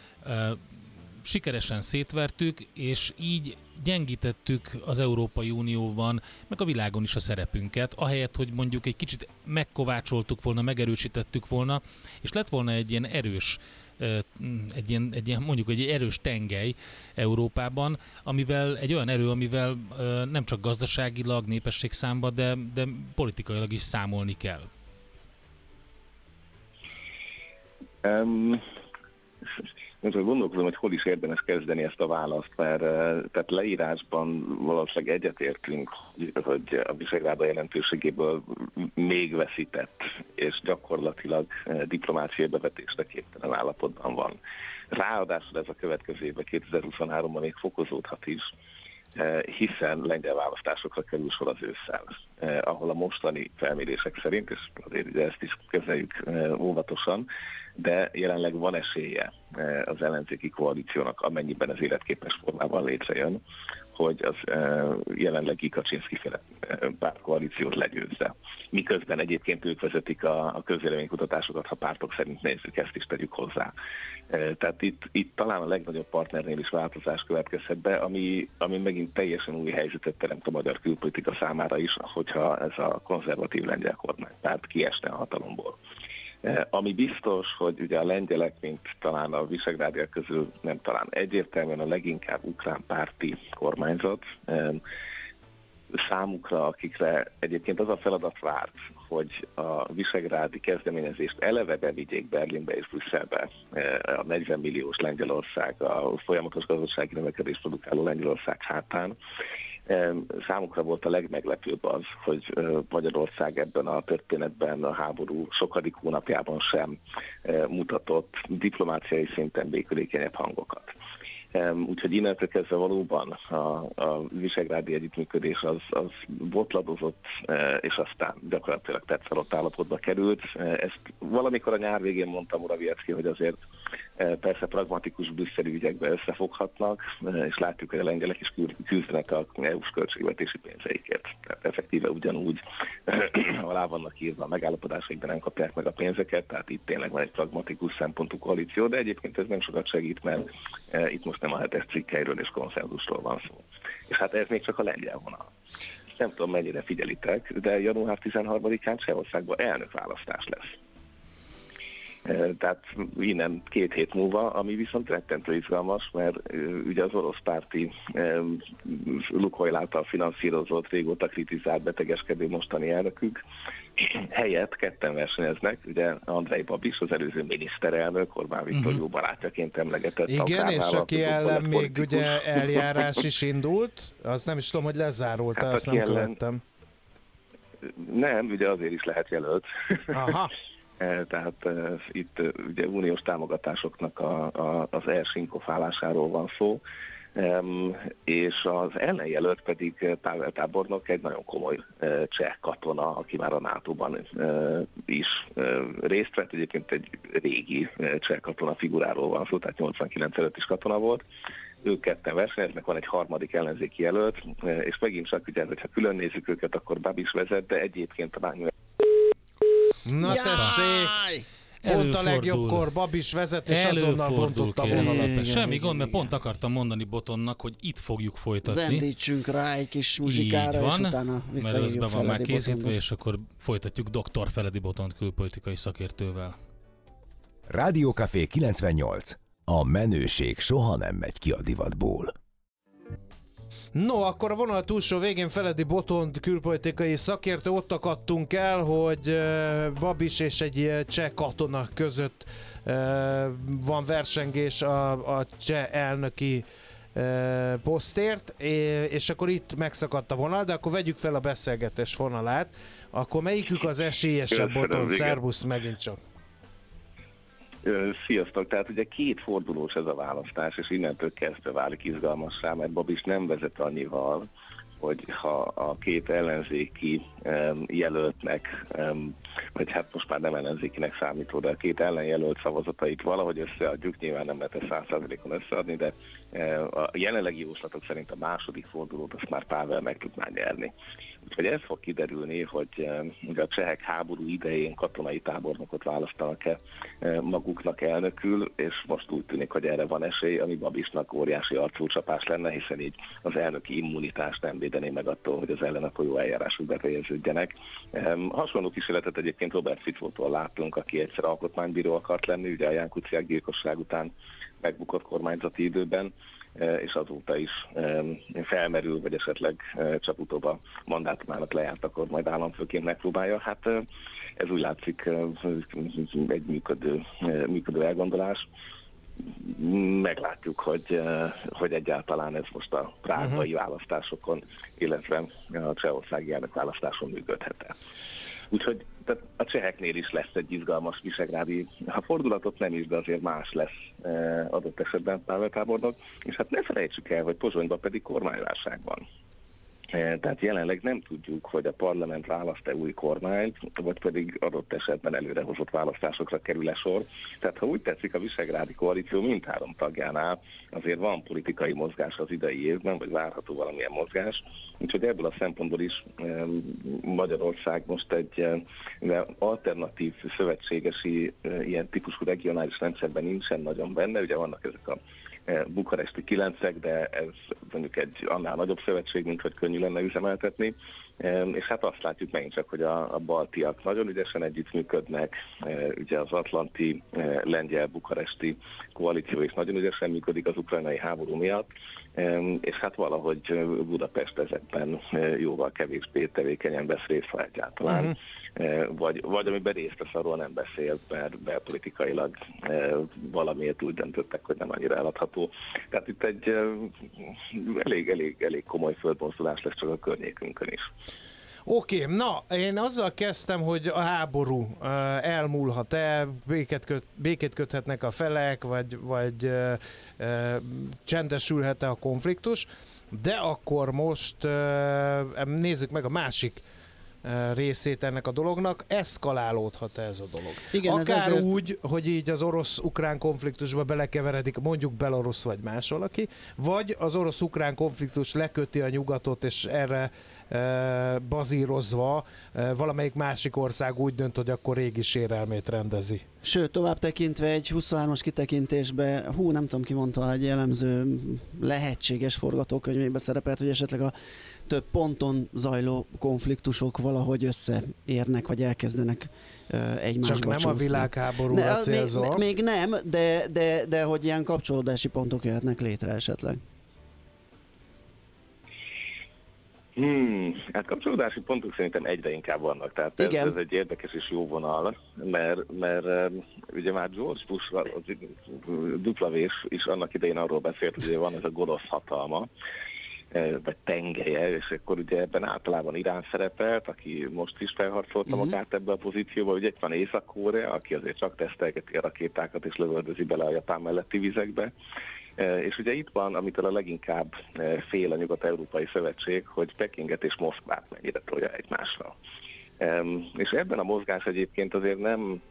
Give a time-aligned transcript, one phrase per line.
[1.22, 8.36] sikeresen szétvertük, és így gyengítettük az Európai Unióban, meg a világon is a szerepünket, ahelyett,
[8.36, 11.82] hogy mondjuk egy kicsit megkovácsoltuk volna, megerősítettük volna,
[12.20, 13.58] és lett volna egy ilyen erős
[14.74, 16.74] egy ilyen, egy ilyen, mondjuk egy erős tengely
[17.14, 19.76] Európában, amivel egy olyan erő, amivel
[20.30, 24.62] nem csak gazdaságilag, népességszámba, de, de politikailag is számolni kell.
[28.02, 28.60] Um,
[30.00, 32.80] most gondolkozom, hogy hol is érdemes kezdeni ezt a választ, mert
[33.30, 35.90] tehát leírásban valószínűleg egyetértünk,
[36.42, 38.42] hogy a Visegráda jelentőségéből
[38.94, 40.02] még veszített,
[40.34, 41.46] és gyakorlatilag
[41.84, 44.40] diplomáciai bevetésre képtelen állapotban van.
[44.88, 48.54] Ráadásul ez a következő évben, 2023-ban még fokozódhat is,
[49.58, 52.04] hiszen lengyel választásokra kerül sor az ősszel,
[52.62, 56.24] ahol a mostani felmérések szerint, és azért ezt is kezeljük
[56.58, 57.26] óvatosan,
[57.74, 59.32] de jelenleg van esélye
[59.84, 63.42] az ellenzéki koalíciónak, amennyiben az életképes formában létrejön,
[63.96, 64.36] hogy az
[65.14, 66.40] jelenlegi Kaczynszki féle
[66.98, 68.34] pártkoalíciót legyőzze.
[68.70, 73.72] Miközben egyébként ők vezetik a, a közvéleménykutatásokat, ha pártok szerint nézzük, ezt is tegyük hozzá.
[74.30, 79.54] Tehát itt, itt talán a legnagyobb partnernél is változás következhet be, ami, ami megint teljesen
[79.54, 85.08] új helyzetet teremt a magyar külpolitika számára is, hogyha ez a konzervatív lengyel kormánypárt kiesne
[85.08, 85.78] a hatalomból.
[86.70, 91.86] Ami biztos, hogy ugye a lengyelek, mint talán a visegrádiak közül nem talán egyértelműen a
[91.86, 94.22] leginkább ukrán párti kormányzat,
[96.08, 98.74] számukra, akikre egyébként az a feladat várt,
[99.08, 103.48] hogy a visegrádi kezdeményezést eleve bevigyék Berlinbe és Brüsszelbe
[104.02, 109.16] a 40 milliós Lengyelország, a folyamatos gazdasági növekedés produkáló Lengyelország hátán,
[110.46, 112.52] Számukra volt a legmeglepőbb az, hogy
[112.88, 116.98] Magyarország ebben a történetben a háború sokadik hónapjában sem
[117.68, 120.94] mutatott diplomáciai szinten békülékenyebb hangokat.
[121.86, 123.54] Úgyhogy innentől kezdve valóban a,
[123.94, 127.24] a visegrádi együttműködés az, az botladozott,
[127.80, 130.42] és aztán gyakorlatilag tetszalott állapotba került.
[130.56, 133.56] Ezt valamikor a nyár végén mondta Moraviecki, hogy azért
[134.40, 137.02] persze pragmatikus brüsszeli ügyekbe összefoghatnak,
[137.46, 138.52] és látjuk, hogy a lengyelek is
[138.84, 141.26] küzdenek a EU-s költségvetési pénzeikért.
[141.46, 142.60] Tehát effektíve ugyanúgy
[143.62, 147.22] alá vannak írva a megállapodásaik, de nem kapják meg a pénzeket, tehát itt tényleg van
[147.22, 150.50] egy pragmatikus szempontú koalíció, de egyébként ez nem sokat segít, mert
[151.08, 153.64] itt most nem a hetes cikkeiről és konszenzusról van szó.
[154.08, 155.52] És hát ez még csak a lengyel vonal.
[156.18, 160.85] Nem tudom, mennyire figyelitek, de január 13-án Csehországban elnökválasztás lesz.
[162.58, 162.84] Tehát
[163.18, 166.36] innen két hét múlva, ami viszont rettentő izgalmas, mert
[166.86, 167.90] ugye az orosz párti
[169.28, 173.44] Lukoil által finanszírozott, régóta kritizált betegeskedő mostani elnökük
[174.30, 178.98] helyett ketten versenyeznek, ugye Andrei Babis, az előző miniszterelnök, Orbán Viktor uh-huh.
[178.98, 180.28] jó barátjaként emlegetett.
[180.28, 185.62] Igen, és aki ellen még ugye eljárás is indult, az nem is tudom, hogy lezárult,
[185.62, 186.06] hát azt nem ellen...
[186.06, 186.58] követtem.
[188.12, 189.64] Nem, ugye azért is lehet jelölt.
[190.06, 190.50] Aha.
[190.96, 196.80] E, tehát e, itt e, ugye uniós támogatásoknak a, a, az elsinkofálásáról van szó,
[198.24, 201.78] és az ellenjelölt pedig Pavel Tábornok egy nagyon komoly
[202.28, 204.26] cseh katona, aki már a NATO-ban
[205.06, 205.48] is
[206.00, 207.88] részt vett, egyébként egy régi
[208.18, 211.24] cseh katona figuráról van szó, tehát 89 előtt is katona volt,
[211.82, 216.48] ők ketten versenyeznek, van egy harmadik ellenzéki jelölt, és megint csak ugye, hogyha külön nézzük
[216.48, 218.40] őket, akkor Babis vezet, de egyébként a
[220.10, 220.44] Na Jaj!
[220.44, 221.46] tessék!
[221.82, 225.44] Pont a legjobbkor Babis vezet, és azonnal bontotta volna.
[225.44, 228.80] Semmi gond, mert pont akartam mondani Botonnak, hogy itt fogjuk folytatni.
[228.80, 233.10] Zendítsünk rá egy kis muzsikára, van, és utána mert ez be van már készítve, és
[233.10, 234.50] akkor folytatjuk Dr.
[234.50, 236.56] Feledi Botont külpolitikai szakértővel.
[237.66, 239.32] Rádió Café 98.
[239.64, 242.32] A menőség soha nem megy ki a divatból.
[244.04, 249.38] No, akkor a vonal túlsó végén Feledi Botond külpolitikai szakértő, ott akadtunk el, hogy
[250.00, 252.44] Babis és egy cseh katona között
[253.64, 256.64] van versengés a, a cseh elnöki
[257.82, 258.54] posztért,
[259.08, 262.68] és akkor itt megszakadt a vonal, de akkor vegyük fel a beszélgetés vonalát.
[263.10, 265.10] Akkor melyikük az esélyesebb Botond?
[265.10, 266.16] Szervusz megint csak.
[268.26, 268.68] Sziasztok!
[268.68, 273.46] Tehát ugye két fordulós ez a választás, és innentől kezdve válik izgalmassá, mert Babis nem
[273.46, 274.48] vezet annyival,
[274.98, 277.22] hogy ha a két ellenzéki
[277.86, 278.84] jelöltnek,
[279.72, 284.46] vagy hát most már nem ellenzékinek számító, de a két ellenjelölt szavazatait valahogy összeadjuk, nyilván
[284.46, 286.12] nem lehet ezt százszázalékon összeadni, de
[286.90, 290.92] a jelenlegi jóslatok szerint a második fordulót azt már Pável meg tudná nyerni.
[291.44, 293.08] Úgyhogy ez fog kiderülni, hogy
[293.56, 296.80] a csehek háború idején katonai tábornokot választanak-e
[297.40, 302.70] maguknak elnökül, és most úgy tűnik, hogy erre van esély, ami Babisnak óriási arcúcsapás lenne,
[302.70, 306.86] hiszen így az elnöki immunitást nem védené meg attól, hogy az ellenapolyó eljárásuk
[307.36, 307.74] befejeződjenek.
[308.50, 313.46] Hasonló kísérletet egyébként Robert Fitzótól láttunk, aki egyszer alkotmánybíró akart lenni, ugye a Ján Kuciák
[313.46, 314.32] gyilkosság után
[314.80, 316.32] megbukott kormányzati időben,
[317.00, 317.70] és azóta is
[318.62, 319.80] felmerül, vagy esetleg
[320.20, 323.58] csak utóbb a mandátumának lejárt, akkor majd államfőként megpróbálja.
[323.58, 323.86] Hát
[324.54, 325.30] ez úgy látszik
[326.48, 327.22] egy működő,
[327.66, 328.68] működő elgondolás
[330.22, 331.22] meglátjuk, hogy,
[331.68, 333.72] hogy egyáltalán ez most a prágai uh-huh.
[333.72, 334.64] választásokon,
[334.98, 337.94] illetve a csehországi elnök választáson működhet-e.
[338.68, 343.40] Úgyhogy tehát a cseheknél is lesz egy izgalmas visegrádi, ha fordulatot nem is, de azért
[343.40, 344.12] más lesz
[344.70, 349.28] adott esetben Pável tábornok, és hát ne felejtsük el, hogy Pozsonyban pedig kormányválság van.
[350.06, 355.34] E, tehát jelenleg nem tudjuk, hogy a parlament választ-e új kormányt, vagy pedig adott esetben
[355.34, 357.24] előrehozott választásokra kerül-e sor.
[357.60, 360.60] Tehát ha úgy tetszik, a Visegrádi koalíció mindhárom tagjánál
[360.90, 364.62] azért van politikai mozgás az idei évben, vagy várható valamilyen mozgás.
[364.98, 366.64] Úgyhogy ebből a szempontból is e,
[367.22, 374.40] Magyarország most egy e, alternatív szövetségesi ilyen típusú regionális rendszerben nincsen nagyon benne.
[374.40, 375.18] Ugye vannak ezek a
[375.86, 377.54] bukaresti kilencek, de ez
[377.92, 380.94] mondjuk egy annál nagyobb szövetség, mint hogy könnyű lenne üzemeltetni.
[381.72, 385.56] És hát azt látjuk megint csak, hogy a, a baltiak nagyon ügyesen együttműködnek,
[386.18, 387.22] ugye az atlanti
[387.62, 388.76] lengyel-bukaresti
[389.12, 391.90] koalíció is nagyon ügyesen működik az ukrajnai háború miatt,
[392.80, 395.20] és hát valahogy Budapest ezekben
[395.58, 398.24] jóval kevésbé tevékenyen vesz részt, ha egyáltalán.
[398.24, 399.16] Uh-huh.
[399.16, 402.56] Vagy, vagy amiben részt vesz, arról nem beszél, mert belpolitikailag
[403.50, 405.70] valamiért úgy döntöttek, hogy nem annyira eladható.
[406.10, 406.76] Tehát itt egy
[407.98, 411.12] elég, elég, elég komoly földmozdulás lesz csak a környékünkön is.
[411.88, 415.06] Oké, okay, na, én azzal kezdtem, hogy a háború uh,
[415.46, 419.92] elmúlhat-e, béket, köt, béket köthetnek a felek, vagy, vagy uh,
[420.38, 420.74] uh,
[421.24, 422.86] csendesülhet-e a konfliktus,
[423.42, 426.82] de akkor most uh, nézzük meg a másik
[427.74, 430.72] részét ennek a dolognak, eszkalálódhat ez a dolog.
[430.92, 431.62] Igen, Akár ez ezért...
[431.62, 437.94] úgy, hogy így az orosz-ukrán konfliktusba belekeveredik mondjuk Belarus vagy más valaki, vagy az orosz-ukrán
[437.94, 440.30] konfliktus leköti a nyugatot, és erre
[441.48, 442.46] bazírozva
[442.96, 446.40] valamelyik másik ország úgy dönt, hogy akkor régi sérelmét rendezi.
[446.60, 451.40] Sőt, tovább tekintve egy 23-as kitekintésbe, hú, nem tudom ki mondta, egy jellemző
[451.80, 454.32] lehetséges forgatókönyvében szerepelt, hogy esetleg a
[454.86, 459.48] több ponton zajló konfliktusok valahogy összeérnek, vagy elkezdenek
[460.20, 460.90] egymásba Csak nem csúszni.
[460.90, 462.48] a világháborúra célzol.
[462.48, 466.76] Még, még nem, de, de, de hogy ilyen kapcsolódási pontok jöhetnek létre esetleg.
[470.16, 474.66] Hmm, hát kapcsolódási pontok szerintem egyre inkább vannak, tehát ez, ez egy érdekes és jó
[474.66, 476.52] vonal, mert, mert
[476.92, 478.22] ugye már George Bush, az
[479.16, 482.66] duplavés is annak idején arról beszélt, hogy van ez a gonosz hatalma,
[483.48, 488.64] e, vagy tengelye, és akkor ugye ebben általában Irán szerepelt, aki most is felharcolta uh-huh.
[488.64, 492.96] magát ebbe a pozícióba, ugye itt van Észak-Korea, aki azért csak tesztelgeti a rakétákat és
[492.96, 494.92] lövöldözi bele a Japán melletti vizekbe,
[495.56, 500.56] és ugye itt van, amitől a leginkább e, fél a Nyugat-Európai Szövetség, hogy Pekinget és
[500.56, 502.36] Moszkvát mennyire tolja egymásra.
[503.56, 505.62] És ebben a mozgás egyébként azért nem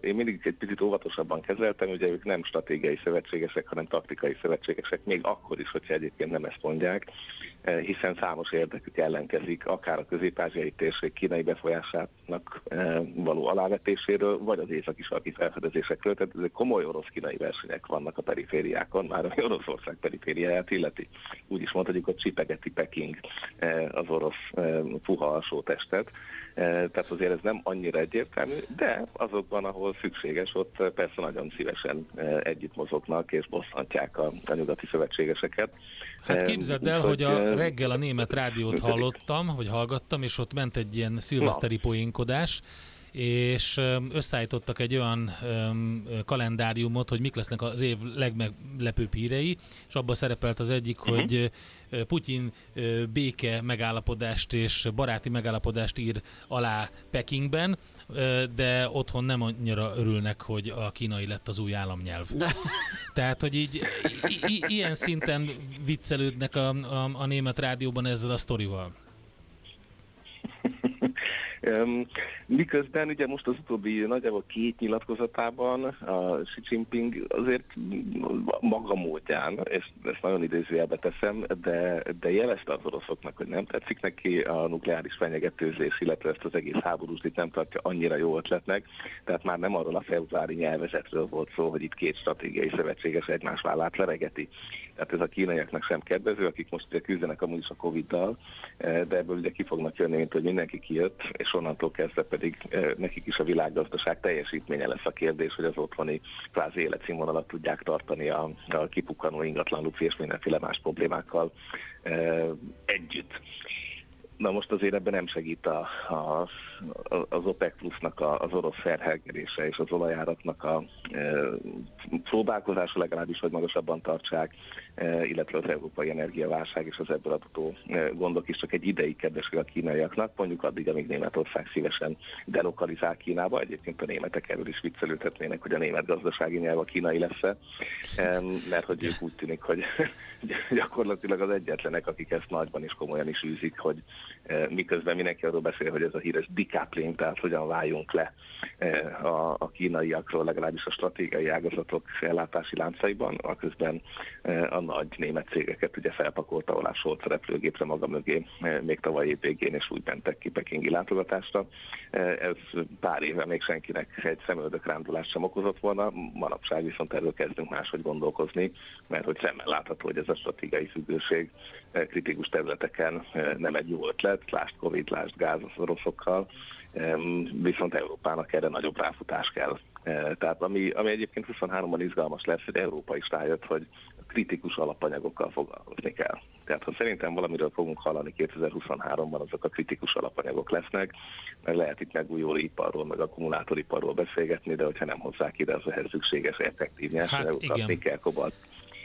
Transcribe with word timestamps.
én 0.00 0.14
mindig 0.14 0.40
egy 0.42 0.54
picit 0.54 0.80
óvatosabban 0.80 1.40
kezeltem, 1.40 1.88
ugye 1.88 2.08
ők 2.08 2.24
nem 2.24 2.44
stratégiai 2.44 2.98
szövetségesek, 3.04 3.68
hanem 3.68 3.86
taktikai 3.86 4.36
szövetségesek, 4.40 5.04
még 5.04 5.20
akkor 5.22 5.60
is, 5.60 5.70
hogyha 5.70 5.94
egyébként 5.94 6.30
nem 6.30 6.44
ezt 6.44 6.62
mondják, 6.62 7.10
hiszen 7.80 8.14
számos 8.20 8.52
érdekük 8.52 8.96
ellenkezik, 8.96 9.66
akár 9.66 9.98
a 9.98 10.06
közép-ázsiai 10.06 10.70
térség 10.70 11.12
kínai 11.12 11.42
befolyásának 11.42 12.62
való 13.14 13.46
alávetéséről, 13.46 14.38
vagy 14.38 14.58
az 14.58 14.70
északi 14.70 15.02
sarki 15.02 15.30
felfedezésekről, 15.30 16.14
tehát 16.14 16.34
ezek 16.36 16.52
komoly 16.52 16.84
orosz-kínai 16.84 17.36
versenyek 17.36 17.86
vannak 17.86 18.18
a 18.18 18.22
perifériákon, 18.22 19.04
már 19.04 19.24
ami 19.24 19.44
Oroszország 19.44 19.96
perifériáját 20.00 20.70
illeti. 20.70 21.08
Úgy 21.48 21.62
is 21.62 21.72
mondhatjuk, 21.72 22.04
hogy 22.04 22.16
csipegeti 22.16 22.70
Peking 22.70 23.16
az 23.90 24.08
orosz 24.08 24.50
puha 25.02 25.26
alsó 25.26 25.60
testet, 25.60 26.10
tehát 26.54 27.10
azért 27.10 27.32
ez 27.32 27.38
nem 27.42 27.60
annyira 27.62 27.98
egyértelmű, 27.98 28.54
de 28.76 29.06
azokban, 29.12 29.64
ahol 29.64 29.96
szükséges, 30.00 30.54
ott 30.54 30.76
persze 30.94 31.20
nagyon 31.20 31.52
szívesen 31.56 32.06
együtt 32.42 32.76
mozognak 32.76 33.32
és 33.32 33.46
bosszantják 33.48 34.18
a, 34.18 34.32
a 34.44 34.54
nyugati 34.54 34.86
szövetségeseket. 34.86 35.70
Hát 36.24 36.42
képzeld 36.42 36.86
el, 36.86 37.00
hogy 37.00 37.22
a 37.22 37.54
reggel 37.54 37.90
a 37.90 37.96
német 37.96 38.32
rádiót 38.32 38.78
hallottam, 38.88 39.52
vagy 39.56 39.68
hallgattam, 39.68 40.22
és 40.22 40.38
ott 40.38 40.54
ment 40.54 40.76
egy 40.76 40.96
ilyen 40.96 41.20
szilveszteri 41.20 41.76
poénkodás, 41.76 42.62
és 43.12 43.80
összeállítottak 44.12 44.78
egy 44.78 44.94
olyan 44.96 45.30
kalendáriumot, 46.24 47.08
hogy 47.08 47.20
mik 47.20 47.34
lesznek 47.34 47.62
az 47.62 47.80
év 47.80 47.96
legmeglepőbb 48.16 49.14
hírei, 49.14 49.58
és 49.88 49.94
abban 49.94 50.14
szerepelt 50.14 50.60
az 50.60 50.70
egyik, 50.70 51.00
uh-huh. 51.00 51.16
hogy 51.18 51.50
Putyin 52.06 52.52
béke 53.12 53.62
megállapodást 53.62 54.52
és 54.52 54.88
baráti 54.94 55.28
megállapodást 55.28 55.98
ír 55.98 56.22
alá 56.48 56.90
Pekingben, 57.10 57.78
de 58.54 58.88
otthon 58.92 59.24
nem 59.24 59.42
annyira 59.42 59.92
örülnek, 59.96 60.42
hogy 60.42 60.68
a 60.68 60.90
kínai 60.90 61.26
lett 61.26 61.48
az 61.48 61.58
új 61.58 61.74
államnyelv. 61.74 62.28
Tehát, 63.14 63.40
hogy 63.40 63.54
így 63.54 63.74
i- 64.28 64.52
i- 64.54 64.64
ilyen 64.66 64.94
szinten 64.94 65.50
viccelődnek 65.84 66.54
a, 66.56 66.68
a, 66.68 67.10
a 67.14 67.26
német 67.26 67.58
rádióban 67.58 68.06
ezzel 68.06 68.30
a 68.30 68.36
sztorival. 68.36 68.92
Miközben 72.46 73.08
ugye 73.08 73.26
most 73.26 73.46
az 73.46 73.54
utóbbi 73.58 74.00
nagyjából 74.00 74.44
két 74.46 74.78
nyilatkozatában 74.78 75.84
a 75.84 76.40
Xi 76.42 76.60
Jinping 76.68 77.26
azért 77.28 77.74
maga 78.60 78.94
módján, 78.94 79.58
és 79.70 79.88
ezt 80.04 80.22
nagyon 80.22 80.42
idézőjelbe 80.42 80.96
teszem, 80.96 81.44
de, 81.62 82.02
de 82.20 82.30
jelezte 82.30 82.72
az 82.72 82.80
oroszoknak, 82.82 83.36
hogy 83.36 83.46
nem 83.46 83.64
tetszik 83.64 84.00
neki 84.00 84.40
a 84.40 84.66
nukleáris 84.66 85.14
fenyegetőzés, 85.14 86.00
illetve 86.00 86.30
ezt 86.30 86.44
az 86.44 86.54
egész 86.54 86.80
háborús 86.80 87.20
itt 87.22 87.36
nem 87.36 87.50
tartja 87.50 87.80
annyira 87.82 88.16
jó 88.16 88.36
ötletnek, 88.36 88.84
tehát 89.24 89.44
már 89.44 89.58
nem 89.58 89.76
arról 89.76 89.96
a 89.96 90.02
februári 90.02 90.54
nyelvezetről 90.54 91.26
volt 91.26 91.50
szó, 91.54 91.70
hogy 91.70 91.82
itt 91.82 91.94
két 91.94 92.16
stratégiai 92.16 92.68
szövetséges 92.68 93.28
egymás 93.28 93.60
vállát 93.60 93.96
leregeti. 93.96 94.48
Tehát 94.94 95.12
ez 95.12 95.20
a 95.20 95.26
kínaiaknak 95.26 95.84
sem 95.84 96.00
kedvező, 96.00 96.46
akik 96.46 96.70
most 96.70 97.00
küzdenek 97.02 97.42
amúgy 97.42 97.58
is 97.58 97.68
a 97.68 97.74
Covid-dal, 97.74 98.38
de 98.78 99.16
ebből 99.16 99.36
ugye 99.36 99.50
ki 99.50 99.62
fognak 99.62 99.96
jönni, 99.96 100.16
mint 100.16 100.32
hogy 100.32 100.42
mindenki 100.42 100.78
kijött, 100.80 101.21
és 101.32 101.54
onnantól 101.54 101.90
kezdve 101.90 102.22
pedig 102.22 102.56
nekik 102.96 103.26
is 103.26 103.38
a 103.38 103.44
világgazdaság 103.44 104.20
teljesítménye 104.20 104.86
lesz 104.86 105.04
a 105.06 105.10
kérdés, 105.10 105.54
hogy 105.54 105.64
az 105.64 105.76
otthoni 105.76 106.20
kvázi 106.52 106.80
életszínvonalat 106.80 107.46
tudják 107.46 107.82
tartani 107.82 108.28
a, 108.28 108.50
a 108.68 108.86
kipukkanó 108.86 109.42
ingatlan 109.42 109.92
és 109.98 110.16
mindenféle 110.16 110.58
más 110.58 110.80
problémákkal 110.82 111.52
együtt. 112.84 113.40
Na 114.42 114.50
most 114.50 114.72
azért 114.72 114.94
ebben 114.94 115.12
nem 115.12 115.26
segít 115.26 115.66
a, 115.66 115.88
a, 116.08 116.48
az 117.28 117.46
OPEC 117.46 117.76
plusznak 117.76 118.20
a, 118.20 118.38
az 118.38 118.52
orosz 118.52 118.80
felhelgelése 118.80 119.66
és 119.66 119.78
az 119.78 119.92
olajáratnak 119.92 120.64
a 120.64 120.84
e, 121.10 121.32
próbálkozása 122.24 122.98
legalábbis, 122.98 123.40
hogy 123.40 123.50
magasabban 123.50 124.00
tartsák, 124.00 124.54
e, 124.94 125.24
illetve 125.24 125.58
az 125.58 125.68
európai 125.68 126.10
energiaválság 126.10 126.86
és 126.86 126.98
az 126.98 127.10
ebből 127.10 127.32
adható 127.32 127.74
e, 127.86 128.08
gondok 128.08 128.48
is 128.48 128.56
csak 128.56 128.72
egy 128.72 128.86
ideig 128.86 129.16
kedvesek 129.16 129.58
a 129.58 129.62
kínaiaknak, 129.62 130.32
mondjuk 130.36 130.62
addig, 130.62 130.88
amíg 130.88 131.06
Németország 131.06 131.66
szívesen 131.72 132.16
delokalizál 132.44 133.16
Kínába. 133.16 133.60
Egyébként 133.60 134.02
a 134.02 134.06
németek 134.06 134.48
erről 134.48 134.68
is 134.68 134.80
viccelődhetnének, 134.80 135.62
hogy 135.62 135.72
a 135.72 135.78
német 135.78 136.06
gazdasági 136.06 136.58
nyelv 136.58 136.78
a 136.78 136.84
kínai 136.84 137.18
lesz 137.18 137.42
e, 137.42 137.56
mert 138.70 138.84
hogy 138.84 139.04
ők 139.04 139.22
úgy 139.22 139.34
tűnik, 139.34 139.60
hogy 139.60 139.82
gyakorlatilag 140.78 141.40
az 141.40 141.50
egyetlenek, 141.50 142.06
akik 142.06 142.30
ezt 142.30 142.50
nagyban 142.50 142.82
és 142.82 142.92
komolyan 142.92 143.28
is 143.28 143.42
űzik, 143.42 143.78
hogy 143.78 144.02
miközben 144.68 145.14
mindenki 145.16 145.46
arról 145.46 145.60
beszél, 145.60 145.90
hogy 145.90 146.02
ez 146.02 146.14
a 146.14 146.18
híres 146.18 146.48
decoupling, 146.54 147.14
tehát 147.14 147.38
hogyan 147.38 147.68
váljunk 147.68 148.12
le 148.12 148.34
eh, 148.78 149.24
a, 149.24 149.56
a 149.58 149.70
kínaiakról, 149.70 150.44
legalábbis 150.44 150.84
a 150.84 150.90
stratégiai 150.90 151.48
ágazatok 151.48 152.06
ellátási 152.20 152.76
láncaiban, 152.76 153.34
aközben 153.34 154.02
eh, 154.42 154.72
a 154.72 154.80
nagy 154.80 155.06
német 155.16 155.48
cégeket 155.48 155.96
ugye 155.96 156.10
felpakolta 156.10 156.74
Olá 156.74 156.92
Scholz 156.92 157.22
repülőgépre 157.22 157.84
maga 157.84 158.06
mögé 158.06 158.46
még 158.82 159.00
tavaly 159.00 159.26
év 159.28 159.40
végén, 159.40 159.74
és 159.74 159.90
úgy 159.90 160.02
mentek 160.04 160.38
ki 160.38 160.50
pekingi 160.50 160.90
látogatásra. 160.90 161.66
Ez 162.40 162.56
pár 163.00 163.22
éve 163.22 163.46
még 163.46 163.62
senkinek 163.62 164.24
egy 164.24 164.40
szemöldök 164.46 164.86
rándulást 164.86 165.30
sem 165.30 165.42
okozott 165.42 165.78
volna, 165.78 166.10
manapság 166.32 166.84
viszont 166.84 167.12
erről 167.12 167.34
kezdünk 167.34 167.70
máshogy 167.70 168.02
gondolkozni, 168.02 168.72
mert 169.08 169.24
hogy 169.24 169.38
szemmel 169.40 169.66
látható, 169.66 170.06
hogy 170.06 170.18
ez 170.18 170.28
a 170.28 170.34
stratégiai 170.34 170.86
függőség 170.86 171.50
kritikus 171.92 172.48
területeken 172.48 173.22
nem 173.56 173.74
egy 173.74 173.88
jó 173.88 174.08
ötlet, 174.08 174.21
helyzet, 174.22 174.50
lásd 174.50 174.76
Covid, 174.76 175.10
lásd 175.10 175.36
gáz 175.36 175.60
az 175.62 175.78
oroszokkal, 175.82 176.48
viszont 177.62 177.94
Európának 177.94 178.52
erre 178.52 178.68
nagyobb 178.68 179.00
ráfutás 179.00 179.50
kell. 179.50 179.78
E, 180.02 180.34
tehát 180.34 180.62
ami, 180.62 180.90
ami 180.90 181.10
egyébként 181.10 181.46
23-ban 181.52 181.98
izgalmas 181.98 182.44
lesz, 182.44 182.64
hogy 182.64 182.76
Európa 182.76 183.16
is 183.16 183.28
rájött, 183.30 183.64
hogy 183.64 183.86
kritikus 184.26 184.76
alapanyagokkal 184.76 185.50
foglalkozni 185.50 186.12
kell. 186.12 186.38
Tehát 186.64 186.82
ha 186.82 186.92
szerintem 186.92 187.34
valamiről 187.34 187.70
fogunk 187.70 187.98
hallani 187.98 188.34
2023-ban, 188.38 189.40
azok 189.40 189.64
a 189.64 189.68
kritikus 189.68 190.14
alapanyagok 190.14 190.70
lesznek, 190.70 191.12
mert 191.64 191.76
lehet 191.76 192.00
itt 192.00 192.12
megújuló 192.12 192.56
iparról, 192.56 193.06
meg 193.06 193.20
akkumulátoriparról 193.20 194.14
beszélgetni, 194.14 194.74
de 194.74 194.84
hogyha 194.84 195.04
nem 195.04 195.18
hozzák 195.18 195.58
ide 195.58 195.74
az 195.74 195.90
ehhez 195.90 196.08
szükséges 196.10 196.56
effektív 196.56 197.10
nyersanyagokat, 197.10 197.78
hát, 197.78 197.88
nikkel, 197.88 198.18
kobalt, 198.18 198.54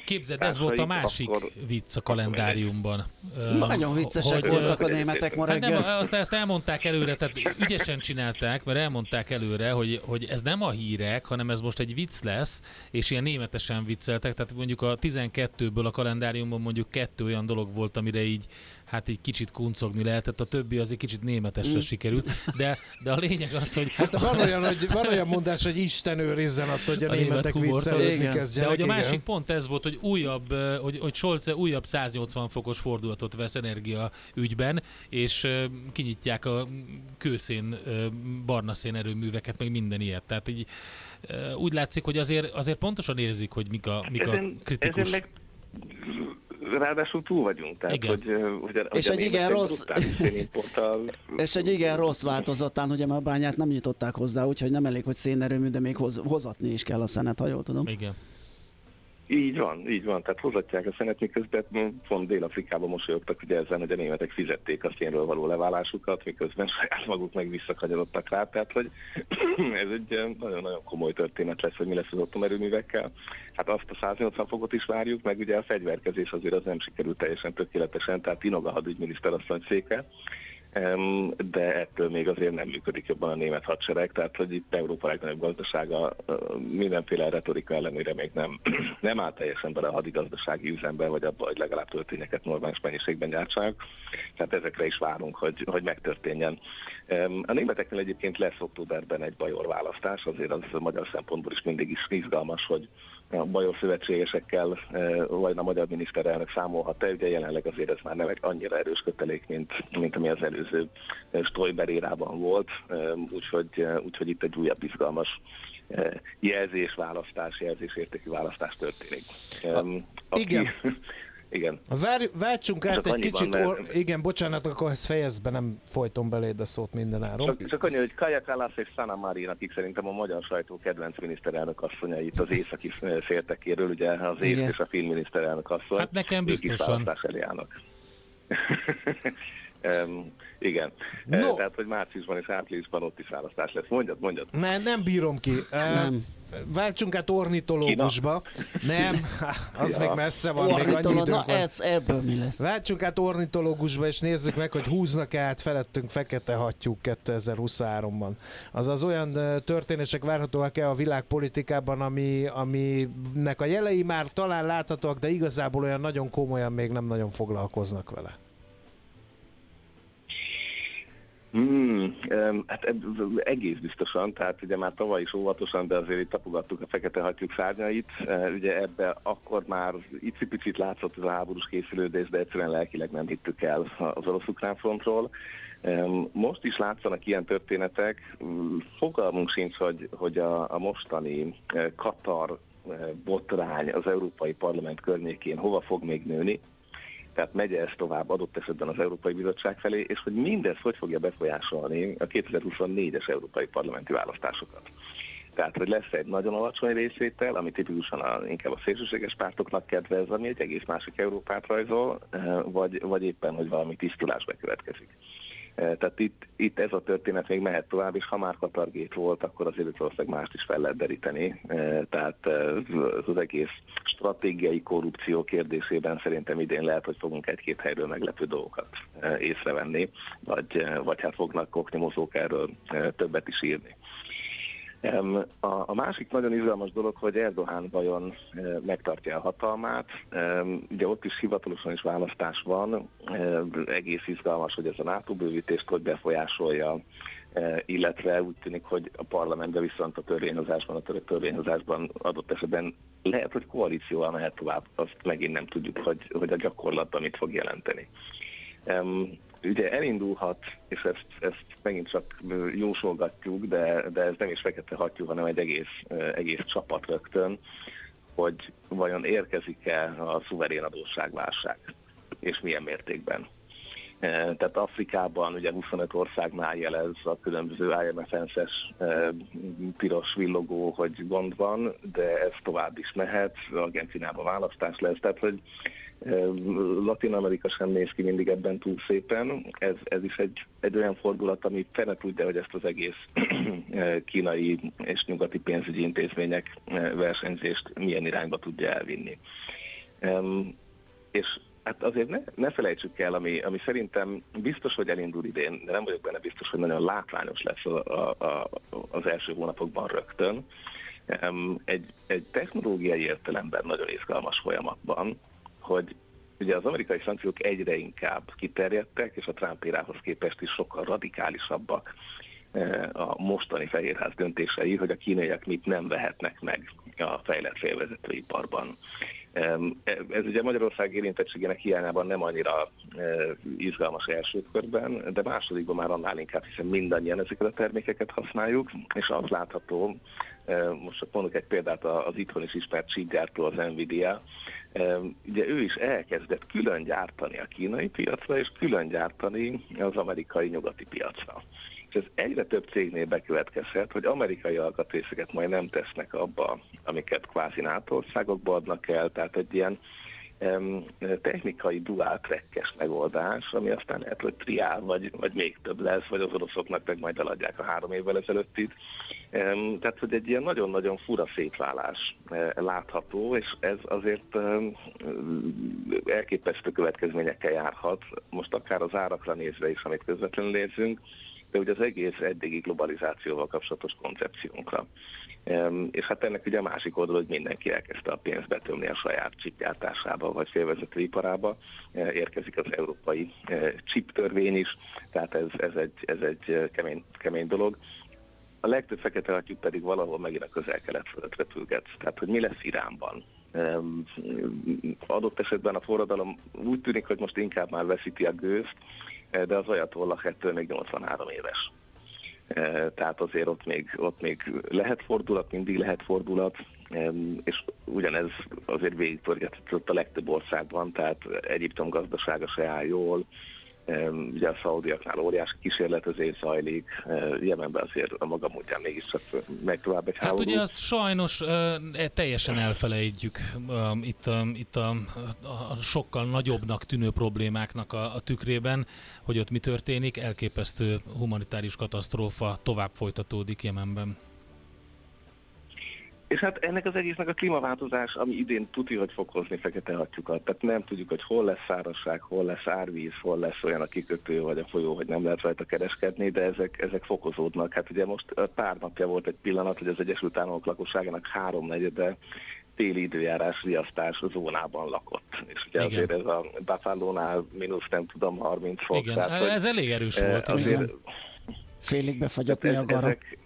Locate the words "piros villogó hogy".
279.97-281.27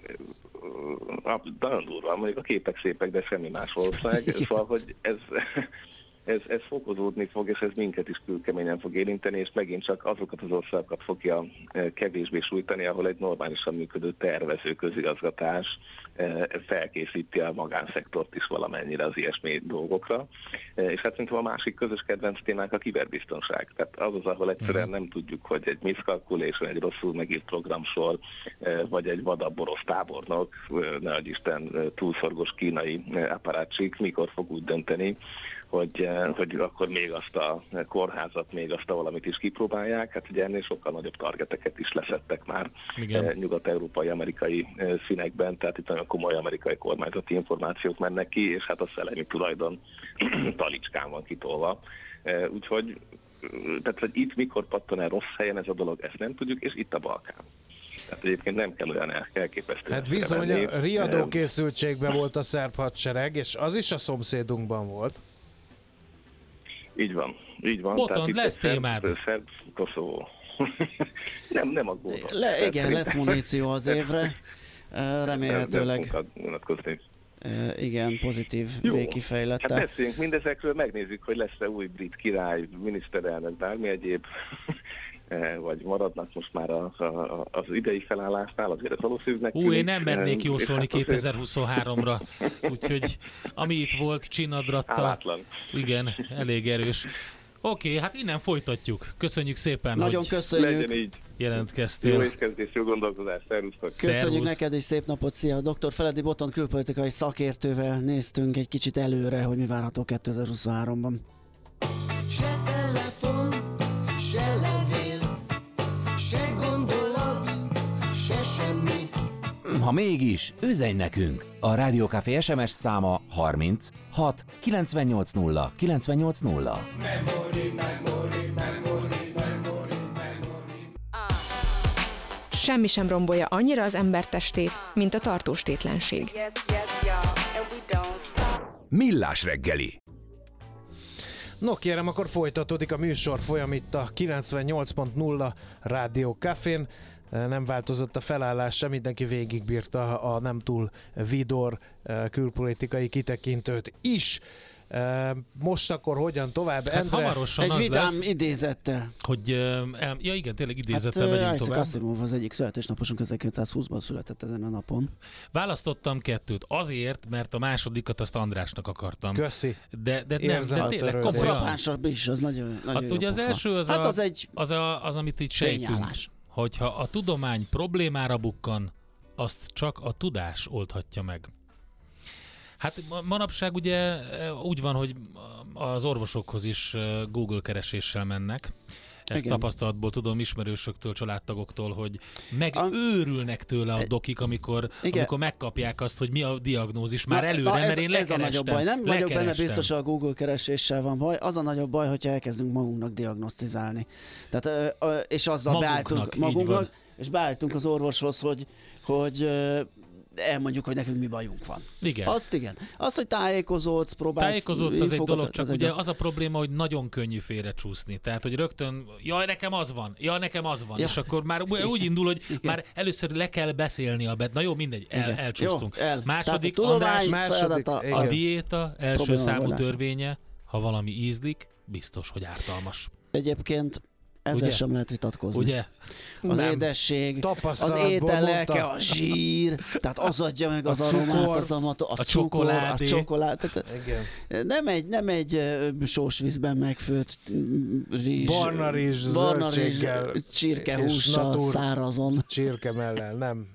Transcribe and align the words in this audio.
nagyon 1.60 1.86
durva, 1.86 2.16
mondjuk 2.16 2.38
a 2.38 2.42
képek 2.42 2.80
szépek, 2.80 3.12
de 3.12 3.22
semmi 3.22 3.50
más 3.50 3.74
valószínűleg. 3.74 4.24
Szóval, 4.48 4.66
hogy 4.66 4.96
ez, 5.02 5.18
ez, 6.26 6.42
ez 6.48 6.62
fokozódni 6.68 7.26
fog, 7.26 7.50
és 7.50 7.60
ez 7.60 7.72
minket 7.76 8.08
is 8.08 8.22
külkeményen 8.26 8.80
fog 8.80 8.96
érinteni, 8.96 9.40
és 9.40 9.52
megint 9.54 9.84
csak 9.84 10.06
azokat 10.06 10.42
az 10.42 10.52
országokat 10.52 11.04
fogja 11.04 11.46
e, 11.68 11.94
kevésbé 11.94 12.40
sújtani, 12.40 12.86
ahol 12.86 13.08
egy 13.08 13.20
normálisan 13.20 13.76
működő 13.76 14.12
tervező 14.12 14.74
közigazgatás 14.74 15.80
e, 16.16 16.48
felkészíti 16.66 17.40
a 17.40 17.52
magánszektort 17.52 18.36
is 18.36 18.48
valamennyire 18.48 19.06
az 19.06 19.18
ilyesmi 19.18 19.62
dolgokra. 19.64 20.28
E, 20.76 20.92
és 20.92 21.00
hát 21.00 21.12
szerintem 21.12 21.38
a 21.38 21.42
másik 21.42 21.76
közös 21.76 22.04
kedvenc 22.08 22.42
témánk 22.44 22.74
a 22.74 22.78
kiberbiztonság. 22.78 23.68
Tehát 23.76 24.00
az 24.00 24.16
az, 24.16 24.26
ahol 24.26 24.50
egyszerűen 24.50 24.88
mhm. 24.88 24.98
nem 24.98 25.08
tudjuk, 25.08 25.46
hogy 25.46 25.68
egy 25.68 25.80
miscalculation, 25.82 26.70
egy 26.70 26.80
rosszul 26.80 27.14
megírt 27.14 27.46
programsor, 27.46 28.20
vagy 28.90 29.08
egy 29.08 29.24
vadabb 29.24 29.60
orosz 29.60 29.84
tábornok, 29.86 30.56
ne 31.00 31.20
Isten 31.24 31.92
túlszorgos 31.96 32.54
kínai 32.58 33.04
aparátsik, 33.30 34.00
mikor 34.00 34.30
fog 34.34 34.52
úgy 34.52 34.64
dönteni, 34.64 35.18
hogy, 35.72 36.02
eh, 36.02 36.34
hogy 36.36 36.56
akkor 36.56 36.88
még 36.88 37.12
azt 37.12 37.36
a 37.36 37.64
kórházat, 37.88 38.54
még 38.54 38.72
azt 38.72 38.90
a 38.90 38.96
valamit 38.96 39.26
is 39.26 39.38
kipróbálják. 39.38 40.14
Hát 40.14 40.30
ugye 40.30 40.44
ennél 40.44 40.62
sokkal 40.62 40.92
nagyobb 40.92 41.16
targeteket 41.16 41.80
is 41.80 41.94
leszettek 41.94 42.46
már 42.46 42.72
Igen. 42.96 43.26
Eh, 43.26 43.34
nyugat-európai, 43.34 44.08
amerikai 44.08 44.68
eh, 44.76 45.00
színekben, 45.08 45.58
tehát 45.58 45.78
itt 45.78 45.88
nagyon 45.88 46.08
komoly 46.08 46.34
amerikai 46.34 46.78
kormányzati 46.78 47.34
információk 47.34 48.00
mennek 48.00 48.30
ki, 48.30 48.54
és 48.54 48.64
hát 48.64 48.82
a 48.82 48.90
szellemi 48.96 49.26
tulajdon 49.26 49.80
talicskán 50.58 51.10
van 51.10 51.24
kitolva. 51.24 51.80
Úgyhogy 52.50 52.98
tehát, 53.84 54.00
hogy 54.00 54.10
itt 54.14 54.36
mikor 54.36 54.68
pattan 54.68 55.02
el 55.02 55.10
rossz 55.10 55.36
helyen 55.38 55.58
ez 55.58 55.68
a 55.68 55.74
dolog, 55.74 56.00
ezt 56.02 56.18
nem 56.18 56.36
tudjuk, 56.36 56.62
és 56.62 56.76
itt 56.76 56.94
a 56.94 57.00
Balkán. 57.00 57.44
Tehát 58.10 58.24
egyébként 58.24 58.56
nem 58.56 58.74
kell 58.74 58.90
olyan 58.90 59.12
elképesztő. 59.34 59.92
Hát 59.92 60.10
bizony, 60.10 60.66
a 60.66 60.80
riadó 60.80 61.28
készültségben 61.28 62.14
volt 62.14 62.36
a 62.36 62.42
szerb 62.42 62.76
hadsereg, 62.76 63.36
és 63.36 63.56
az 63.56 63.76
is 63.76 63.92
a 63.92 63.98
szomszédunkban 63.98 64.88
volt. 64.88 65.20
Így 66.96 67.14
van, 67.14 67.36
így 67.64 67.82
van. 67.82 67.96
Botond, 67.96 68.36
lesz 68.36 68.58
témád. 68.58 69.06
Szerb, 69.26 69.48
Koszovó. 69.74 70.28
nem, 71.50 71.70
nem 71.70 71.90
aggódom. 71.90 72.30
Le, 72.30 72.66
igen, 72.66 72.92
lesz 72.92 73.14
muníció 73.14 73.70
az 73.70 73.88
évre. 73.88 74.36
Remélhetőleg. 75.26 76.16
Igen, 77.78 78.18
pozitív 78.22 78.70
Jó. 78.82 78.96
végkifejlete. 78.96 79.74
Hát 79.74 79.86
beszéljünk 79.86 80.18
mindezekről, 80.18 80.74
megnézzük, 80.74 81.24
hogy 81.24 81.36
lesz-e 81.36 81.70
új 81.70 81.88
brit 81.88 82.16
király, 82.16 82.68
miniszterelnök, 82.84 83.58
bármi 83.58 83.88
egyéb 83.88 84.26
vagy 85.60 85.82
maradnak 85.82 86.30
most 86.34 86.54
már 86.54 86.70
a, 86.70 86.94
a, 86.98 87.48
az 87.52 87.64
idei 87.72 88.00
felállásnál, 88.00 88.72
azért 88.72 88.92
ez 88.92 89.00
valószínűleg 89.00 89.56
Ú, 89.56 89.72
én 89.72 89.84
nem 89.84 90.02
mernék 90.04 90.44
jósolni 90.44 90.88
2023-ra, 90.92 92.22
úgyhogy 92.72 93.18
ami 93.54 93.76
itt 93.76 93.94
volt, 94.00 94.26
csinadratta. 94.26 94.94
Hálátlan. 94.94 95.40
Igen, 95.74 96.10
elég 96.38 96.70
erős. 96.70 97.06
Oké, 97.62 97.88
okay, 97.88 98.02
hát 98.02 98.16
innen 98.16 98.40
folytatjuk. 98.40 99.14
Köszönjük 99.18 99.56
szépen, 99.56 99.98
Nagyon 99.98 100.16
hogy 100.16 100.28
köszönjük. 100.28 100.70
Legyen 100.72 100.92
így. 100.98 101.16
jelentkeztél. 101.38 102.14
Jó 102.14 102.22
étkezdés, 102.22 102.70
jó 102.74 102.84
gondolkozás, 102.84 103.42
szervusztok. 103.48 103.90
Köszönjük 103.90 104.20
Szervusz. 104.20 104.48
neked, 104.50 104.74
és 104.74 104.84
szép 104.84 105.06
napot, 105.06 105.34
szia! 105.34 105.62
Dr. 105.62 105.92
Feledi 105.92 106.22
Boton 106.22 106.50
külpolitikai 106.50 107.10
szakértővel 107.10 108.00
néztünk 108.00 108.58
egy 108.58 108.68
kicsit 108.68 108.98
előre, 108.98 109.44
hogy 109.44 109.58
mi 109.58 109.66
várható 109.66 110.06
2023-ban. 110.08 111.14
Ha 119.82 119.92
mégis, 119.92 120.54
üzenj 120.62 120.94
nekünk! 120.94 121.46
A 121.60 121.74
Rádiókafé 121.74 122.40
SMS 122.40 122.70
száma 122.70 123.22
30 123.30 123.90
6 124.12 124.46
980 124.60 125.72
980. 125.76 126.64
Memory, 127.00 127.74
memory, 127.76 128.52
memory, 128.56 129.34
Semmi 132.52 132.88
sem 132.88 133.08
rombolja 133.08 133.46
annyira 133.46 133.84
az 133.84 133.96
ember 133.96 134.28
testét, 134.28 134.72
mint 134.94 135.14
a 135.14 135.20
tartóstétlenség. 135.20 136.32
Millás 138.90 139.44
reggeli. 139.44 140.00
No 141.60 141.76
kérem, 141.76 142.08
akkor 142.08 142.30
folytatódik 142.30 142.92
a 142.92 142.98
műsor 142.98 143.40
folyam 143.40 143.74
itt 143.74 143.96
a 143.96 144.12
98.0 144.16 145.54
Rádió 145.82 146.38
Cafén 146.40 146.88
nem 147.32 147.66
változott 147.66 148.16
a 148.16 148.20
felállás 148.20 148.76
sem, 148.76 148.90
mindenki 148.90 149.26
végigbírta 149.26 150.22
a 150.22 150.40
nem 150.40 150.60
túl 150.60 150.92
vidor 151.14 151.80
külpolitikai 152.32 153.08
kitekintőt 153.08 153.94
is. 154.02 154.40
Most 155.60 155.92
akkor 155.92 156.18
hogyan 156.18 156.52
tovább? 156.52 156.88
Hát 156.88 156.94
Endre? 156.94 157.16
hamarosan 157.16 157.66
Egy 157.66 157.72
az 157.72 157.78
vidám 157.78 158.04
lesz, 158.04 158.28
idézette. 158.28 159.12
Hogy, 159.20 159.52
el, 160.00 160.18
ja 160.20 160.34
igen, 160.34 160.56
tényleg 160.56 160.78
idézettel 160.78 161.30
hát, 161.30 161.40
megyünk 161.40 161.58
tovább. 161.58 161.80
Asimov 161.80 162.22
az 162.22 162.34
egyik 162.34 162.54
születésnaposunk 162.54 163.20
1920-ban 163.24 164.02
született 164.02 164.44
ezen 164.44 164.64
a 164.64 164.70
napon. 164.70 165.10
Választottam 165.52 166.20
kettőt. 166.20 166.66
Azért, 166.68 167.30
mert 167.30 167.54
a 167.54 167.60
másodikat 167.60 168.22
azt 168.22 168.36
Andrásnak 168.36 168.88
akartam. 168.88 169.34
Köszi. 169.34 169.76
De, 170.04 170.24
de 170.28 170.38
nem, 170.42 170.64
de 170.64 170.88
tényleg 170.88 171.20
komolyan. 171.20 171.78
is, 172.02 172.28
az 172.28 172.40
nagyon, 172.40 172.80
nagyon 172.86 173.02
hát 173.02 173.12
ugye 173.12 173.28
az 173.28 173.38
első 173.38 173.76
az, 173.76 173.88
hát 173.88 173.98
a, 173.98 174.08
az, 174.08 174.20
egy 174.20 174.50
az, 174.54 174.72
a, 174.72 175.06
az, 175.06 175.16
amit 175.16 175.40
itt 175.40 175.52
sejtünk. 175.52 175.88
Tényállás 175.88 176.30
hogyha 176.52 176.86
a 176.86 177.08
tudomány 177.08 177.68
problémára 177.70 178.38
bukkan, 178.38 178.92
azt 179.36 179.66
csak 179.66 180.00
a 180.00 180.12
tudás 180.12 180.68
oldhatja 180.68 181.22
meg. 181.22 181.50
Hát 182.78 183.02
manapság 183.24 183.76
ugye 183.76 183.98
e, 183.98 184.54
úgy 184.54 184.82
van, 184.82 184.96
hogy 184.96 185.16
az 185.74 186.04
orvosokhoz 186.04 186.66
is 186.66 186.94
e, 186.94 187.24
Google 187.30 187.62
kereséssel 187.62 188.26
mennek, 188.26 188.74
ezt 189.26 189.46
Igen. 189.46 189.60
tapasztalatból 189.60 190.10
tudom 190.10 190.40
ismerősöktől, 190.40 191.14
családtagoktól, 191.14 191.92
hogy 191.92 192.20
megőrülnek 192.58 193.64
tőle 193.64 193.94
a 193.94 194.04
dokik, 194.08 194.40
amikor, 194.40 194.90
amikor 195.04 195.38
megkapják 195.38 196.02
azt, 196.02 196.18
hogy 196.18 196.32
mi 196.32 196.44
a 196.44 196.60
diagnózis 196.60 197.26
már 197.26 197.42
Na, 197.42 197.48
előre, 197.48 197.74
ez, 197.74 197.88
mert 197.88 198.00
én 198.00 198.14
Ez 198.14 198.30
a 198.30 198.38
nagyobb 198.38 198.66
baj. 198.66 198.84
Nem 198.84 199.04
vagyok 199.04 199.30
benne 199.30 199.54
biztos, 199.54 199.88
hogy 199.88 199.98
a 199.98 200.04
Google 200.04 200.34
kereséssel 200.34 201.02
van 201.02 201.18
baj. 201.18 201.36
Az 201.36 201.58
a 201.58 201.62
nagyobb 201.62 201.90
baj, 201.90 202.08
hogyha 202.08 202.30
elkezdünk 202.30 202.74
magunknak 202.74 203.14
diagnosztizálni. 203.14 204.08
Tehát, 204.50 204.96
és 205.28 205.48
azzal 205.48 205.74
magunknak, 205.74 206.08
beálltunk 206.08 206.36
magunknak, 206.36 206.92
és 207.18 207.30
beálltunk 207.30 207.76
az 207.76 207.86
orvoshoz, 207.86 208.40
hogy, 208.40 208.68
hogy 209.04 209.50
elmondjuk, 210.36 210.86
hogy 210.86 210.96
nekünk 210.96 211.20
mi 211.20 211.28
bajunk 211.28 211.66
van. 211.66 211.82
Igen. 212.02 212.28
Azt 212.28 212.54
igen. 212.54 212.78
Az, 212.98 213.16
hogy 213.16 213.28
tájékozódsz, 213.28 214.14
próbálsz. 214.14 214.48
Tájékozódsz 214.48 215.02
az 215.02 215.12
egy 215.12 215.22
dolog, 215.22 215.50
csak 215.50 215.66
az 215.66 215.72
ugye 215.72 215.88
egy... 215.88 215.94
az 215.98 216.08
a 216.08 216.14
probléma, 216.14 216.58
hogy 216.58 216.70
nagyon 216.70 217.10
könnyű 217.10 217.40
félrecsúszni. 217.40 218.18
Tehát, 218.18 218.44
hogy 218.44 218.56
rögtön, 218.56 219.06
jaj, 219.24 219.46
nekem 219.46 219.74
az 219.74 219.94
van, 219.94 220.16
jaj, 220.20 220.40
nekem 220.40 220.66
az 220.66 220.86
van. 220.86 221.00
Ja. 221.00 221.06
És 221.06 221.18
akkor 221.18 221.44
már 221.44 221.62
úgy 221.92 222.04
indul, 222.04 222.26
hogy 222.26 222.42
igen. 222.44 222.60
már 222.62 222.86
először 222.94 223.32
le 223.32 223.50
kell 223.50 223.72
beszélni 223.72 224.28
a 224.28 224.36
bet. 224.36 224.54
Na 224.54 224.62
jó, 224.62 224.76
mindegy, 224.76 225.08
el, 225.10 225.32
elcsúsztunk. 225.32 225.98
Jó, 225.98 226.04
el. 226.04 226.22
Második, 226.26 226.80
a 226.80 226.84
András, 226.84 227.28
második, 227.28 227.88
a, 227.88 228.20
a 228.20 228.28
diéta 228.28 228.94
első 228.98 229.36
számú 229.36 229.74
törvénye, 229.74 230.40
ha 230.66 230.80
valami 230.80 231.12
ízlik, 231.12 231.68
biztos, 231.86 232.30
hogy 232.30 232.44
ártalmas. 232.44 233.10
Egyébként 233.32 234.02
Ezzel 234.44 234.62
Ugye? 234.62 234.72
sem 234.72 234.92
lehet 234.92 235.10
vitatkozni. 235.10 235.62
Ugye? 235.64 235.86
Az 236.42 236.58
Nem. 236.58 236.72
édesség, 236.72 237.46
az 237.62 237.80
mondta. 237.80 238.90
a 238.90 239.00
zsír, 239.00 239.80
tehát 240.00 240.20
az 240.20 240.40
adja 240.40 240.70
meg 240.70 240.86
az 240.86 241.02
A 241.02 241.06
aromát, 241.06 241.38
cukor, 241.38 241.58
az 241.58 241.72
amatot, 241.72 242.10
a, 242.10 242.14
a 242.18 242.24
cukor, 242.24 242.70
a 242.70 242.98
csokolád. 242.98 243.58
Tehát 243.58 243.86
Igen. 244.04 244.66
nem 244.66 244.88
egy, 244.88 245.08
nem 245.08 245.28
egy 245.28 245.62
sós 246.06 246.40
vízben 246.40 246.78
megfőtt 246.78 247.38
rizs. 248.12 248.46
Barna 248.46 248.90
rizs, 248.90 249.28
barna 249.28 249.70
rizs, 249.70 250.04
csirkehússal, 250.54 251.70
szárazon. 251.70 252.44
Csirke 252.48 252.92
mellel, 252.92 253.34
nem. 253.34 253.68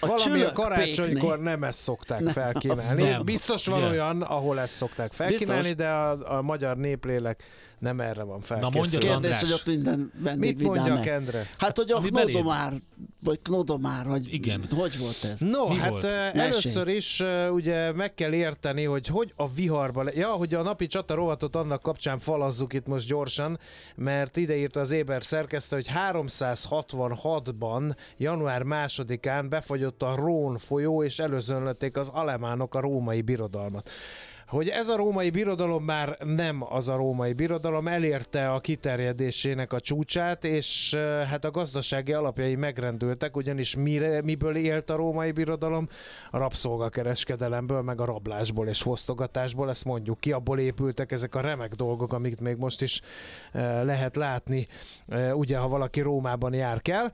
A 0.00 0.06
Valami 0.06 0.42
a 0.42 0.52
karácsonykor 0.52 1.40
nem 1.40 1.64
ezt 1.64 1.78
szokták 1.78 2.20
Nem, 2.20 2.32
felkínálni. 2.32 3.02
nem. 3.02 3.24
Biztos 3.24 3.66
van 3.66 3.78
Ugye? 3.78 3.88
olyan, 3.90 4.22
ahol 4.22 4.60
ezt 4.60 4.74
szokták 4.74 5.12
felkínálni, 5.12 5.60
Biztos. 5.62 5.76
de 5.76 5.88
a, 5.88 6.36
a 6.38 6.42
magyar 6.42 6.76
néplélek 6.76 7.42
nem 7.78 8.00
erre 8.00 8.22
van 8.22 8.40
mondja 8.48 8.56
felkészülve. 8.70 9.14
András. 9.14 9.38
Kérdés, 9.38 9.50
hogy 9.50 9.52
ott 9.60 9.66
minden 9.76 10.12
vendég 10.18 10.56
Mit 10.56 10.66
mondja 10.66 10.82
vidám 10.96 11.14
Endre? 11.14 11.46
Hát, 11.58 11.76
hogy 11.76 11.90
a 11.90 11.96
Ami 11.96 12.10
belép. 12.10 12.34
Knodomár, 12.34 12.72
vagy 13.24 13.42
Knodomár, 13.42 14.06
vagy 14.06 14.32
Igen. 14.32 14.64
hogy 14.76 14.98
volt 14.98 15.24
ez? 15.24 15.40
No, 15.40 15.68
Mi 15.68 15.78
hát 15.78 15.90
volt? 15.90 16.04
először 16.04 16.88
is 16.88 17.22
ugye 17.50 17.92
meg 17.92 18.14
kell 18.14 18.32
érteni, 18.32 18.84
hogy 18.84 19.06
hogy 19.06 19.32
a 19.36 19.48
viharba, 19.48 20.02
le- 20.02 20.12
ja, 20.14 20.28
hogy 20.28 20.54
a 20.54 20.62
napi 20.62 20.86
csata 20.86 21.14
rovatot 21.14 21.56
annak 21.56 21.82
kapcsán 21.82 22.18
falazzuk 22.18 22.72
itt 22.72 22.86
most 22.86 23.06
gyorsan, 23.06 23.58
mert 23.96 24.36
ide 24.36 24.56
írta 24.56 24.80
az 24.80 24.90
Éber 24.90 25.24
szerkesztő, 25.24 25.76
hogy 25.76 25.88
366-ban, 26.12 27.96
január 28.16 28.62
másodikán 28.62 29.48
befagyott 29.48 29.85
a 30.02 30.14
Rón 30.14 30.58
folyó, 30.58 31.04
és 31.04 31.18
előzönlötték 31.18 31.96
az 31.96 32.08
alemánok 32.08 32.74
a 32.74 32.80
római 32.80 33.22
birodalmat. 33.22 33.90
Hogy 34.46 34.68
ez 34.68 34.88
a 34.88 34.96
római 34.96 35.30
birodalom 35.30 35.84
már 35.84 36.16
nem 36.24 36.64
az 36.68 36.88
a 36.88 36.96
római 36.96 37.32
birodalom, 37.32 37.88
elérte 37.88 38.50
a 38.50 38.60
kiterjedésének 38.60 39.72
a 39.72 39.80
csúcsát, 39.80 40.44
és 40.44 40.94
hát 41.28 41.44
a 41.44 41.50
gazdasági 41.50 42.12
alapjai 42.12 42.54
megrendültek, 42.54 43.36
ugyanis 43.36 43.76
mire, 43.76 44.22
miből 44.22 44.56
élt 44.56 44.90
a 44.90 44.96
római 44.96 45.32
birodalom? 45.32 45.88
A 46.30 46.38
rabszolgakereskedelemből, 46.38 47.82
meg 47.82 48.00
a 48.00 48.04
rablásból 48.04 48.68
és 48.68 48.82
fosztogatásból, 48.82 49.68
ezt 49.68 49.84
mondjuk 49.84 50.20
ki, 50.20 50.32
abból 50.32 50.58
épültek 50.58 51.12
ezek 51.12 51.34
a 51.34 51.40
remek 51.40 51.74
dolgok, 51.74 52.12
amiket 52.12 52.40
még 52.40 52.56
most 52.56 52.82
is 52.82 53.00
eh, 53.52 53.84
lehet 53.84 54.16
látni, 54.16 54.66
ugye, 55.32 55.58
ha 55.58 55.68
valaki 55.68 56.00
Rómában 56.00 56.54
jár 56.54 56.82
kell, 56.82 57.10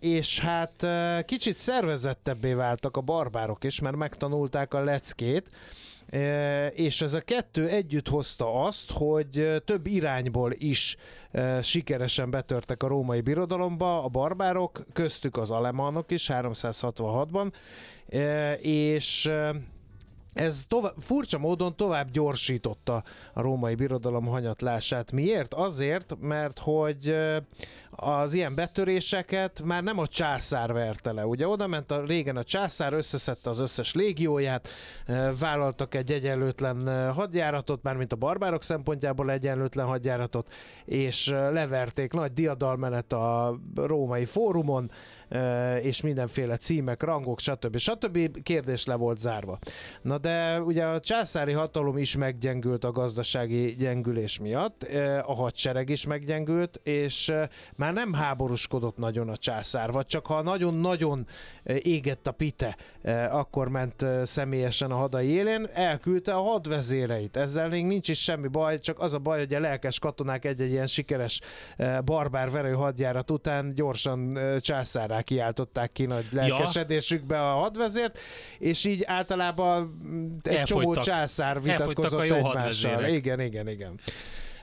és 0.00 0.40
hát 0.40 0.86
kicsit 1.24 1.58
szervezettebbé 1.58 2.52
váltak 2.52 2.96
a 2.96 3.00
barbárok 3.00 3.64
is, 3.64 3.80
mert 3.80 3.96
megtanulták 3.96 4.74
a 4.74 4.84
leckét, 4.84 5.50
és 6.74 7.02
ez 7.02 7.14
a 7.14 7.20
kettő 7.20 7.68
együtt 7.68 8.08
hozta 8.08 8.64
azt, 8.64 8.92
hogy 8.92 9.38
e, 9.38 9.58
több 9.58 9.86
irányból 9.86 10.52
is 10.52 10.96
e, 11.30 11.62
sikeresen 11.62 12.30
betörtek 12.30 12.82
a 12.82 12.86
római 12.86 13.20
birodalomba 13.20 14.04
a 14.04 14.08
barbárok, 14.08 14.84
köztük 14.92 15.36
az 15.36 15.50
alemánok 15.50 16.10
is 16.10 16.30
366-ban, 16.32 17.52
e, 18.08 18.52
és 18.54 19.26
e, 19.26 19.54
ez 20.36 20.64
tovább, 20.68 20.94
furcsa 21.00 21.38
módon 21.38 21.76
tovább 21.76 22.10
gyorsította 22.10 23.02
a 23.32 23.40
római 23.40 23.74
birodalom 23.74 24.26
hanyatlását. 24.26 25.12
Miért? 25.12 25.54
Azért, 25.54 26.16
mert 26.20 26.58
hogy 26.58 27.16
az 27.90 28.32
ilyen 28.32 28.54
betöréseket 28.54 29.62
már 29.64 29.82
nem 29.82 29.98
a 29.98 30.06
császár 30.06 30.72
verte 30.72 31.12
le. 31.12 31.26
Ugye 31.26 31.48
oda 31.48 31.66
ment 31.66 31.90
a, 31.90 32.04
régen 32.04 32.36
a 32.36 32.44
császár, 32.44 32.92
összeszedte 32.92 33.50
az 33.50 33.60
összes 33.60 33.94
légióját, 33.94 34.68
vállaltak 35.38 35.94
egy 35.94 36.12
egyenlőtlen 36.12 37.12
hadjáratot, 37.12 37.82
mármint 37.82 38.12
a 38.12 38.16
barbárok 38.16 38.62
szempontjából 38.62 39.30
egyenlőtlen 39.30 39.86
hadjáratot, 39.86 40.52
és 40.84 41.28
leverték 41.28 42.12
nagy 42.12 42.32
diadalmenet 42.32 43.12
a 43.12 43.58
római 43.74 44.24
fórumon, 44.24 44.90
és 45.82 46.00
mindenféle 46.00 46.56
címek, 46.56 47.02
rangok, 47.02 47.40
stb. 47.40 47.76
stb. 47.76 48.42
kérdés 48.42 48.84
le 48.84 48.94
volt 48.94 49.18
zárva. 49.18 49.58
Na 50.02 50.18
de 50.18 50.60
ugye 50.60 50.84
a 50.84 51.00
császári 51.00 51.52
hatalom 51.52 51.98
is 51.98 52.16
meggyengült 52.16 52.84
a 52.84 52.92
gazdasági 52.92 53.74
gyengülés 53.74 54.38
miatt, 54.38 54.86
a 55.26 55.34
hadsereg 55.34 55.88
is 55.88 56.06
meggyengült, 56.06 56.80
és 56.82 57.32
már 57.76 57.92
nem 57.92 58.12
háborúskodott 58.12 58.96
nagyon 58.96 59.28
a 59.28 59.36
császár, 59.36 59.92
vagy 59.92 60.06
csak 60.06 60.26
ha 60.26 60.42
nagyon-nagyon 60.42 61.26
égett 61.64 62.26
a 62.26 62.32
pite, 62.32 62.76
akkor 63.30 63.68
ment 63.68 64.06
személyesen 64.24 64.90
a 64.90 64.96
hadai 64.96 65.26
élén, 65.26 65.68
elküldte 65.72 66.34
a 66.34 66.40
hadvezéreit. 66.40 67.36
Ezzel 67.36 67.68
még 67.68 67.86
nincs 67.86 68.08
is 68.08 68.22
semmi 68.22 68.48
baj, 68.48 68.78
csak 68.78 69.00
az 69.00 69.14
a 69.14 69.18
baj, 69.18 69.38
hogy 69.38 69.54
a 69.54 69.60
lelkes 69.60 69.98
katonák 69.98 70.44
egy-egy 70.44 70.70
ilyen 70.70 70.86
sikeres 70.86 71.40
barbár 72.04 72.50
verő 72.50 72.72
hadjárat 72.72 73.30
után 73.30 73.74
gyorsan 73.74 74.36
ö, 74.36 74.58
császárrá 75.16 75.22
kiáltották 75.22 75.92
ki 75.92 76.04
nagy 76.04 76.24
lelkesedésükbe 76.30 77.40
a 77.50 77.54
hadvezért, 77.54 78.18
és 78.58 78.84
így 78.84 79.02
általában 79.04 80.00
egy 80.42 80.62
csomó 80.62 80.80
Elfogytak. 80.80 81.04
császár 81.04 81.62
vitatkozott 81.62 82.20
a 82.20 82.24
jó 82.24 82.34
egymással. 82.34 82.54
hadvezérek. 82.56 83.12
Igen, 83.12 83.40
igen, 83.40 83.68
igen. 83.68 84.00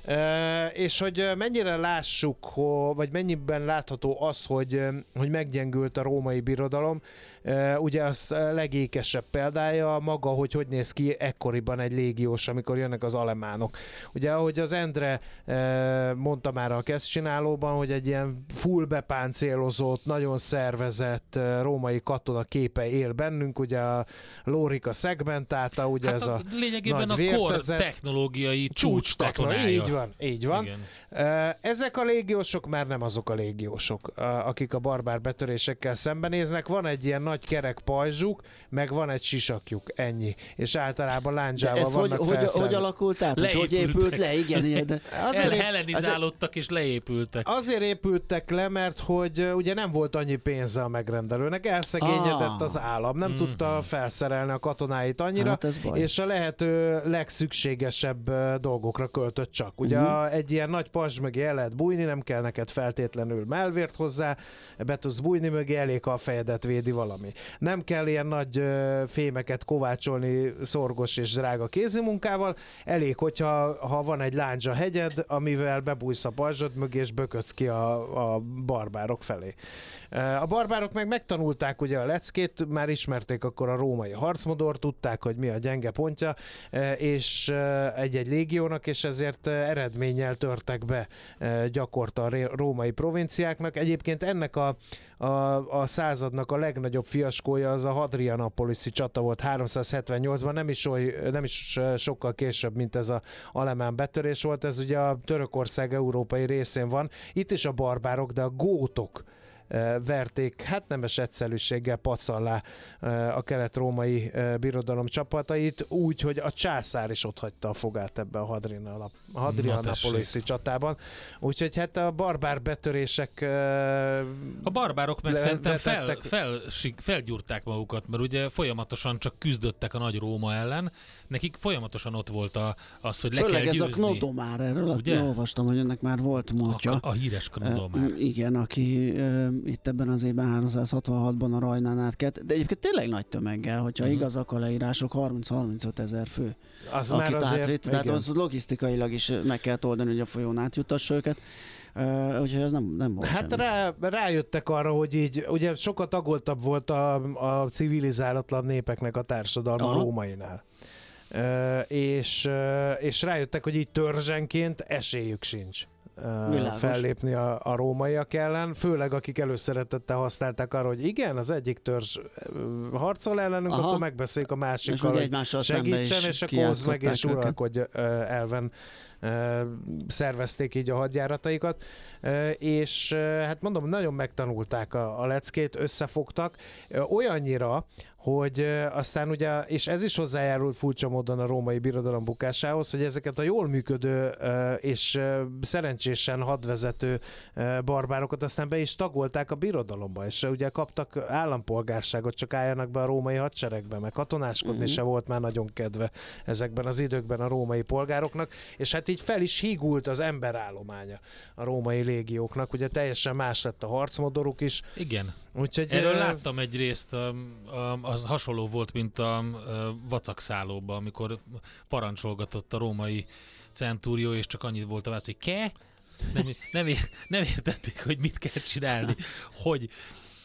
E, 0.06 0.68
és 0.68 1.00
hogy 1.00 1.32
mennyire 1.38 1.76
lássuk, 1.76 2.46
ho, 2.46 2.94
vagy 2.94 3.10
mennyiben 3.12 3.66
látható 3.66 4.22
az, 4.22 4.46
hogy, 4.46 4.82
hogy 5.16 5.30
meggyengült 5.30 5.98
a 5.98 6.02
római 6.02 6.40
birodalom, 6.40 7.02
ugye 7.78 8.04
az 8.04 8.28
legékesebb 8.30 9.26
példája 9.32 10.00
maga, 10.02 10.30
hogy 10.30 10.52
hogy 10.52 10.68
néz 10.68 10.92
ki 10.92 11.16
ekkoriban 11.20 11.80
egy 11.80 11.92
légiós, 11.92 12.48
amikor 12.48 12.78
jönnek 12.78 13.04
az 13.04 13.16
alemánok. 13.16 13.78
Ugye 14.14 14.32
ahogy 14.32 14.60
az 14.60 14.72
Endre 14.72 15.20
mondta 16.16 16.52
már 16.52 16.72
a 16.72 16.82
kezdcsinálóban, 16.82 17.76
hogy 17.76 17.92
egy 17.92 18.08
ilyen 18.08 18.46
full 18.48 18.86
bepáncélozott, 18.86 20.06
nagyon 20.06 20.38
szervezett 20.38 21.40
római 21.62 22.02
katona 22.04 22.44
képe 22.44 22.90
él 22.90 23.12
bennünk, 23.12 23.60
ugye 23.60 23.80
a 23.80 24.06
Lórika 24.44 24.94
szegmentálta, 24.94 25.88
ugye 25.88 26.06
Hát 26.06 26.16
ez 26.16 26.28
a, 26.28 26.34
a, 26.34 26.42
lényegében 26.52 27.08
nagy 27.08 27.28
a 27.28 27.38
kor 27.38 27.62
technológiai 27.62 28.68
csúcs 28.68 29.16
katonája. 29.16 29.70
Így 29.70 29.92
van, 29.92 30.14
így 30.20 30.46
van. 30.46 30.64
Igen. 30.64 30.80
Ezek 31.62 31.98
a 31.98 32.04
légiósok 32.04 32.68
már 32.68 32.88
nem 32.88 33.02
azok 33.02 33.30
a 33.30 33.34
légiósok, 33.34 34.12
akik 34.46 34.74
a 34.74 34.80
barbár 34.80 35.22
betörésekkel 35.22 35.94
szembenéznek. 35.94 36.68
Van 36.68 36.86
egy 36.86 37.06
ilyen 37.06 37.22
nagy 37.34 37.46
kerek 37.46 37.80
pajzsuk, 37.86 38.42
meg 38.70 38.90
van 38.90 39.10
egy 39.10 39.24
sisakjuk, 39.24 39.84
ennyi. 39.96 40.36
És 40.56 40.76
általában 40.76 41.34
De 41.34 41.42
lándzsával 41.42 41.80
ez 41.82 41.94
hogy, 41.94 42.02
vannak 42.02 42.18
hogy, 42.18 42.28
hogy 42.28 42.38
felszerelve. 42.38 42.78
alakult 42.78 43.22
át? 43.22 43.40
Hogy, 43.40 43.54
hogy 43.54 43.74
épült 43.74 44.18
Leépültek. 44.18 44.20
le? 44.20 44.34
Igen, 44.36 44.66
igen. 44.66 44.86
De 44.86 45.02
Azért, 45.30 45.52
El, 45.60 45.76
és 46.52 46.70
leépültek. 46.70 47.44
azért 47.48 47.82
épültek 47.82 48.50
le, 48.50 48.70
mert 48.70 49.00
hogy 49.00 49.52
ugye 49.56 49.74
nem 49.74 49.92
volt 49.92 50.16
annyi 50.16 50.36
pénze 50.36 50.82
a 50.84 50.88
megrendelőnek, 50.88 51.66
elszegényedett 51.66 52.32
Ah. 52.34 52.62
az 52.62 52.78
állam, 52.80 53.18
nem 53.18 53.30
Mhm. 53.30 53.38
tudta 53.38 53.82
felszerelni 53.82 54.52
a 54.52 54.60
katonáit 54.60 55.22
annyira, 55.22 55.50
hát 55.50 55.64
ez 55.64 55.78
baj. 55.78 56.00
és 56.00 56.20
a 56.20 56.26
lehető 56.26 57.02
legszükségesebb 57.06 58.32
dolgokra 58.60 59.08
költött 59.08 59.52
csak. 59.52 59.80
Ugye 59.82 60.00
uh-huh. 60.00 60.34
egy 60.34 60.52
ilyen 60.52 60.70
nagy 60.70 60.90
pas 60.90 61.20
mögé 61.20 61.44
el 61.44 61.56
lehet 61.56 61.76
bújni, 61.76 62.04
nem 62.04 62.22
kell 62.22 62.42
neked 62.42 62.70
feltétlenül 62.70 63.46
melvért 63.46 63.96
hozzá, 63.96 64.38
be 64.86 64.98
tudsz 64.98 65.20
bújni 65.20 65.48
mögé, 65.50 65.76
elég, 65.76 66.04
ha 66.04 66.12
a 66.12 66.18
fejedet 66.18 66.64
védi 66.64 66.92
valami. 66.92 67.23
Nem 67.60 67.84
kell 67.84 68.08
ilyen 68.08 68.26
nagy 68.26 68.64
fémeket 69.08 69.66
kovácsolni 69.66 70.54
szorgos 70.64 71.18
és 71.18 71.34
drága 71.34 71.68
kézimunkával, 71.68 72.56
elég, 72.86 73.18
hogyha 73.18 73.78
ha 73.88 74.04
van 74.04 74.22
egy 74.22 74.34
lándzsa 74.34 74.74
hegyed, 74.74 75.14
amivel 75.28 75.80
bebújsz 75.80 76.26
a 76.26 76.30
pajzsod 76.30 76.76
mögé, 76.76 77.00
és 77.00 77.12
böködsz 77.12 77.52
ki 77.52 77.68
a, 77.68 78.34
a 78.34 78.40
barbárok 78.66 79.24
felé. 79.24 79.54
A 80.42 80.46
barbárok 80.46 80.92
meg 80.92 81.08
megtanulták 81.08 81.82
ugye 81.82 82.00
a 82.00 82.06
leckét, 82.06 82.66
már 82.68 82.90
ismerték 82.90 83.44
akkor 83.44 83.70
a 83.70 83.76
római 83.76 84.12
harcmodort, 84.12 84.80
tudták, 84.80 85.24
hogy 85.24 85.36
mi 85.36 85.50
a 85.50 85.58
gyenge 85.58 85.92
pontja, 85.92 86.36
és 86.98 87.54
egy-egy 87.96 88.28
légiónak, 88.28 88.88
és 88.88 89.04
ezért 89.04 89.48
eredménnyel 89.48 90.36
törtek 90.36 90.86
be 90.86 91.08
gyakorta 91.72 92.24
a 92.24 92.56
római 92.56 92.92
provinciáknak. 92.92 93.78
Egyébként 93.78 94.24
ennek 94.24 94.56
a, 94.56 94.78
a, 95.24 95.80
a 95.82 95.88
századnak 95.88 96.52
a 96.52 96.58
legnagyobb 96.58 97.06
fiaskója 97.06 97.72
az 97.72 97.86
a 97.86 97.92
Hadrianapoliszi 97.92 98.90
csata 98.90 99.22
volt 99.22 99.42
378-ban, 99.46 100.54
nem 100.54 100.70
is, 100.70 100.86
oly, 100.86 101.16
nem 101.32 101.44
is 101.44 101.80
sokkal 101.98 102.34
később, 102.34 102.76
mint 102.76 102.96
ez 102.96 103.10
a 103.10 103.22
alemán 103.52 103.96
betörés 103.96 104.44
volt, 104.44 104.64
ez 104.64 104.80
ugye 104.80 105.00
a 105.00 105.20
Törökország 105.26 105.94
európai 105.94 106.46
részén 106.46 106.90
van. 106.90 107.10
Itt 107.34 107.52
is 107.52 107.66
a 107.66 107.72
barbárok, 107.72 108.32
de 108.32 108.42
a 108.42 108.50
gótok 108.50 109.24
verték, 110.06 110.62
hát 110.62 110.88
nemes 110.88 111.18
egyszerűséggel 111.18 111.96
pacallá 111.96 112.64
a 113.36 113.42
kelet-római 113.42 114.32
birodalom 114.60 115.08
csapatait, 115.08 115.86
úgy, 115.90 116.22
hogy 116.22 116.38
a 116.38 116.52
császár 116.52 117.12
is 117.12 117.26
ott 117.26 117.40
hagyta 117.40 117.70
a 117.70 117.74
fogát 117.74 118.20
ebbe 118.20 118.40
a 118.40 118.60
Hadrianapoliszi 119.34 120.42
csatában. 120.42 120.98
Úgyhogy 121.40 121.76
hát 121.76 121.98
a 121.98 122.12
barbár 122.12 122.62
betörések 122.62 123.42
A 124.64 124.70
barbárok 124.70 125.22
meg 125.22 125.38
szerintem 125.38 125.78
fel, 125.78 126.18
fel, 126.22 126.60
felgyúrták 126.98 127.64
magukat, 127.64 128.08
mert 128.08 128.24
ugye 128.24 128.50
folyamatosan 128.50 129.20
csak 129.20 129.40
küzdöttek 129.40 129.94
a 129.94 129.98
nagy 129.98 130.18
Róma 130.18 130.54
ellen, 130.54 130.92
nekik 131.28 131.58
folyamatosan 131.60 132.16
ott 132.16 132.30
volt 132.30 132.56
a, 132.56 132.76
az, 133.02 133.22
hogy 133.22 133.34
le 133.34 133.42
Főleg 133.42 133.62
kell 133.62 133.70
ez 133.70 133.78
győzni. 133.78 134.04
a 134.04 134.08
Knodomár, 134.08 134.60
erről 134.60 134.88
ugye? 134.88 135.22
olvastam, 135.22 135.66
hogy 135.66 135.78
ennek 135.78 136.02
már 136.02 136.20
volt 136.20 136.52
múltja. 136.52 136.92
A, 136.92 137.00
a 137.02 137.12
híres 137.12 137.50
Knodomár. 137.50 138.10
Uh, 138.10 138.24
igen, 138.24 138.56
aki 138.56 139.10
uh, 139.10 139.48
itt 139.66 139.88
ebben 139.88 140.10
az 140.10 140.24
évben 140.24 140.68
366-ban 140.68 141.54
a 141.54 141.60
Rajnán 141.60 142.00
átkelt, 142.00 142.46
de 142.46 142.54
egyébként 142.54 142.80
tényleg 142.80 143.10
nagy 143.10 143.26
tömeggel, 143.26 143.82
hogyha 143.82 144.04
uh-huh. 144.04 144.20
igazak 144.20 144.52
a 144.52 144.60
leírások, 144.60 145.12
30-35 145.16 146.00
ezer 146.00 146.28
fő. 146.28 146.56
Az 146.92 147.12
már 147.12 147.36
azért, 147.36 147.62
átvitt, 147.62 147.82
tehát 147.82 148.10
az 148.10 148.28
logisztikailag 148.28 149.12
is 149.12 149.32
meg 149.44 149.60
kell 149.60 149.78
oldani, 149.82 150.10
hogy 150.10 150.20
a 150.20 150.26
folyón 150.26 150.58
átjutassa 150.58 151.16
őket. 151.16 151.38
Uh, 151.96 152.42
úgyhogy 152.42 152.62
ez 152.62 152.72
nem, 152.72 152.96
nem 152.98 153.16
volt 153.16 153.28
Hát 153.28 153.54
rá, 153.54 153.94
rájöttek 154.00 154.70
arra, 154.70 154.92
hogy 154.92 155.14
így, 155.14 155.46
ugye 155.48 155.76
sokat 155.76 156.10
tagoltabb 156.10 156.62
volt 156.62 156.90
a, 156.90 157.14
a 157.62 157.68
civilizálatlan 157.70 158.66
népeknek 158.66 159.18
a 159.18 159.22
társadalma 159.22 159.86
Aha. 159.86 160.00
rómainál. 160.00 160.64
Uh, 161.32 161.92
és, 161.92 162.46
uh, 162.46 163.04
és 163.04 163.22
rájöttek, 163.22 163.64
hogy 163.64 163.76
így 163.76 163.90
törzsenként 163.90 164.82
esélyük 164.82 165.44
sincs. 165.44 165.86
Világos. 166.50 166.80
fellépni 166.80 167.34
a, 167.34 167.60
a 167.64 167.76
rómaiak 167.76 168.34
ellen, 168.34 168.74
főleg 168.74 169.14
akik 169.14 169.40
előszeretettel 169.40 170.18
használták 170.18 170.74
arra, 170.74 170.88
hogy 170.88 171.06
igen, 171.06 171.38
az 171.38 171.52
egyik 171.52 171.80
törzs 171.80 172.18
harcol 172.92 173.42
ellenünk, 173.42 173.74
Aha. 173.74 173.88
akkor 173.88 174.00
megbeszéljük 174.00 174.52
a 174.52 174.56
másikkal, 174.56 175.12
hogy 175.12 175.46
segítsen, 175.64 176.30
és 176.30 176.42
akkor 176.42 176.76
meg 176.86 177.02
és 177.02 177.24
uralkodj 177.24 177.80
elven 178.28 178.72
szervezték 180.08 180.76
így 180.76 180.90
a 180.90 180.96
hadjárataikat, 180.96 181.84
és 182.58 183.14
hát 183.42 183.62
mondom, 183.62 183.90
nagyon 183.90 184.14
megtanulták 184.14 184.94
a, 184.94 185.22
a 185.22 185.26
leckét, 185.26 185.76
összefogtak, 185.76 186.58
olyannyira, 187.10 187.86
hogy 188.24 188.60
aztán 188.92 189.30
ugye, 189.30 189.60
és 189.60 189.88
ez 189.88 190.04
is 190.04 190.16
hozzájárult 190.16 190.76
furcsa 190.76 191.10
módon 191.10 191.40
a 191.40 191.46
római 191.46 191.80
birodalom 191.80 192.26
bukásához, 192.26 192.92
hogy 192.92 193.04
ezeket 193.04 193.40
a 193.40 193.44
jól 193.44 193.68
működő 193.68 194.28
és 194.78 195.22
szerencsésen 195.62 196.42
hadvezető 196.42 197.20
barbárokat 197.86 198.44
aztán 198.44 198.70
be 198.70 198.78
is 198.78 198.96
tagolták 198.96 199.52
a 199.52 199.56
birodalomba, 199.56 200.26
és 200.26 200.44
ugye 200.44 200.70
kaptak 200.70 201.18
állampolgárságot, 201.28 202.36
csak 202.36 202.54
álljanak 202.54 202.90
be 202.90 203.02
a 203.02 203.06
római 203.06 203.36
hadseregbe, 203.36 204.00
meg 204.00 204.12
katonáskodni 204.12 204.78
uh-huh. 204.78 204.94
se 204.94 205.02
volt 205.02 205.28
már 205.28 205.40
nagyon 205.40 205.70
kedve 205.74 206.12
ezekben 206.46 206.86
az 206.86 207.00
időkben 207.00 207.40
a 207.40 207.48
római 207.48 207.82
polgároknak, 207.82 208.52
és 208.78 208.92
hát 208.92 209.08
így 209.14 209.22
fel 209.22 209.42
is 209.42 209.60
hígult 209.60 210.08
az 210.08 210.20
emberállománya 210.20 211.20
a 211.56 211.64
római 211.64 212.02
légióknak, 212.02 212.74
ugye 212.74 212.88
teljesen 212.88 213.36
más 213.36 213.62
lett 213.62 213.84
a 213.84 213.88
harcmodoruk 213.88 214.62
is. 214.62 214.82
Igen. 214.96 215.34
Úgyhogy, 215.56 215.92
Erről 215.92 216.14
láttam 216.14 216.60
egy 216.60 216.76
részt, 216.76 217.16
az 218.02 218.26
hasonló 218.26 218.68
volt, 218.68 218.94
mint 218.94 219.20
a 219.20 219.44
vacakszállóban, 220.10 220.96
amikor 220.96 221.40
parancsolgatott 221.88 222.74
a 222.74 222.78
római 222.78 223.26
centúrió, 223.72 224.34
és 224.34 224.48
csak 224.48 224.64
annyit 224.64 224.86
volt 224.86 225.08
a 225.08 225.10
válasz, 225.10 225.26
hogy 225.26 225.38
ke? 225.38 225.72
Nem, 226.34 226.56
nem, 226.72 226.88
ér, 226.88 227.10
nem 227.28 227.42
értették, 227.44 228.04
hogy 228.04 228.18
mit 228.18 228.38
kell 228.38 228.64
csinálni. 228.64 229.16
Hogy, 229.64 229.90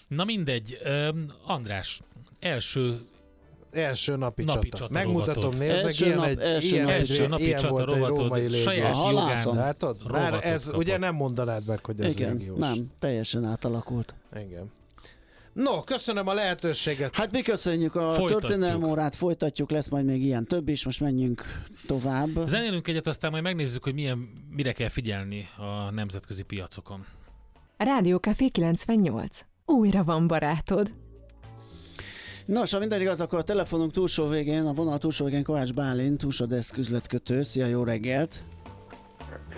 na 0.08 0.24
mindegy, 0.24 0.78
András, 1.44 2.00
első 2.38 3.00
első 3.72 4.16
napi, 4.16 4.44
napi 4.44 4.68
csata. 4.68 4.76
csata. 4.78 4.92
Megmutatom, 4.92 5.58
nézzek, 5.58 5.84
első 5.84 6.04
ilyen, 6.04 6.16
nap, 6.16 6.26
egy, 6.26 6.38
első 6.38 6.66
ilyen, 6.66 6.84
nap, 6.84 6.92
első 6.94 7.22
egy, 7.22 7.28
napi 7.28 7.42
ilyen 7.44 7.58
csata 7.58 7.72
volt 7.72 7.84
rovatod, 7.84 8.10
egy 8.10 8.22
római 8.22 8.48
saját 8.50 8.96
jogán 8.96 9.54
Látod? 9.54 10.10
Már 10.10 10.46
ez 10.46 10.64
kapott. 10.64 10.80
ugye 10.80 10.98
nem 10.98 11.14
mondanád 11.14 11.66
meg, 11.66 11.84
hogy 11.84 12.00
ez 12.00 12.16
Igen, 12.16 12.36
légiós. 12.36 12.58
nem, 12.58 12.90
teljesen 12.98 13.44
átalakult. 13.44 14.14
Igen. 14.34 14.70
No, 15.52 15.84
köszönöm 15.84 16.28
a 16.28 16.34
lehetőséget. 16.34 17.14
Hát 17.16 17.30
mi 17.32 17.42
köszönjük 17.42 17.94
a 17.94 18.14
történelmi 18.26 18.84
órát, 18.84 19.14
folytatjuk, 19.14 19.70
lesz 19.70 19.88
majd 19.88 20.04
még 20.04 20.22
ilyen 20.22 20.44
több 20.44 20.68
is, 20.68 20.84
most 20.84 21.00
menjünk 21.00 21.42
tovább. 21.86 22.28
Zenélünk 22.46 22.88
egyet, 22.88 23.06
aztán 23.06 23.30
majd 23.30 23.42
megnézzük, 23.42 23.82
hogy 23.82 23.94
milyen, 23.94 24.28
mire 24.50 24.72
kell 24.72 24.88
figyelni 24.88 25.48
a 25.56 25.90
nemzetközi 25.90 26.42
piacokon. 26.42 27.06
Rádió 27.76 28.16
Café 28.16 28.48
98. 28.48 29.44
Újra 29.64 30.02
van 30.02 30.26
barátod. 30.26 30.92
Nos, 32.48 32.72
ha 32.72 32.78
minden 32.78 33.00
igaz, 33.00 33.20
akkor 33.20 33.38
a 33.38 33.42
telefonunk 33.42 33.92
túlsó 33.92 34.28
végén, 34.28 34.66
a 34.66 34.72
vonal 34.72 34.98
túlsó 34.98 35.24
végén 35.24 35.42
Kovács 35.42 35.72
Bálint, 35.72 36.18
túlsodeszk 36.18 36.76
üzletkötő. 36.76 37.42
Szia, 37.42 37.66
jó 37.66 37.84
reggelt! 37.84 38.42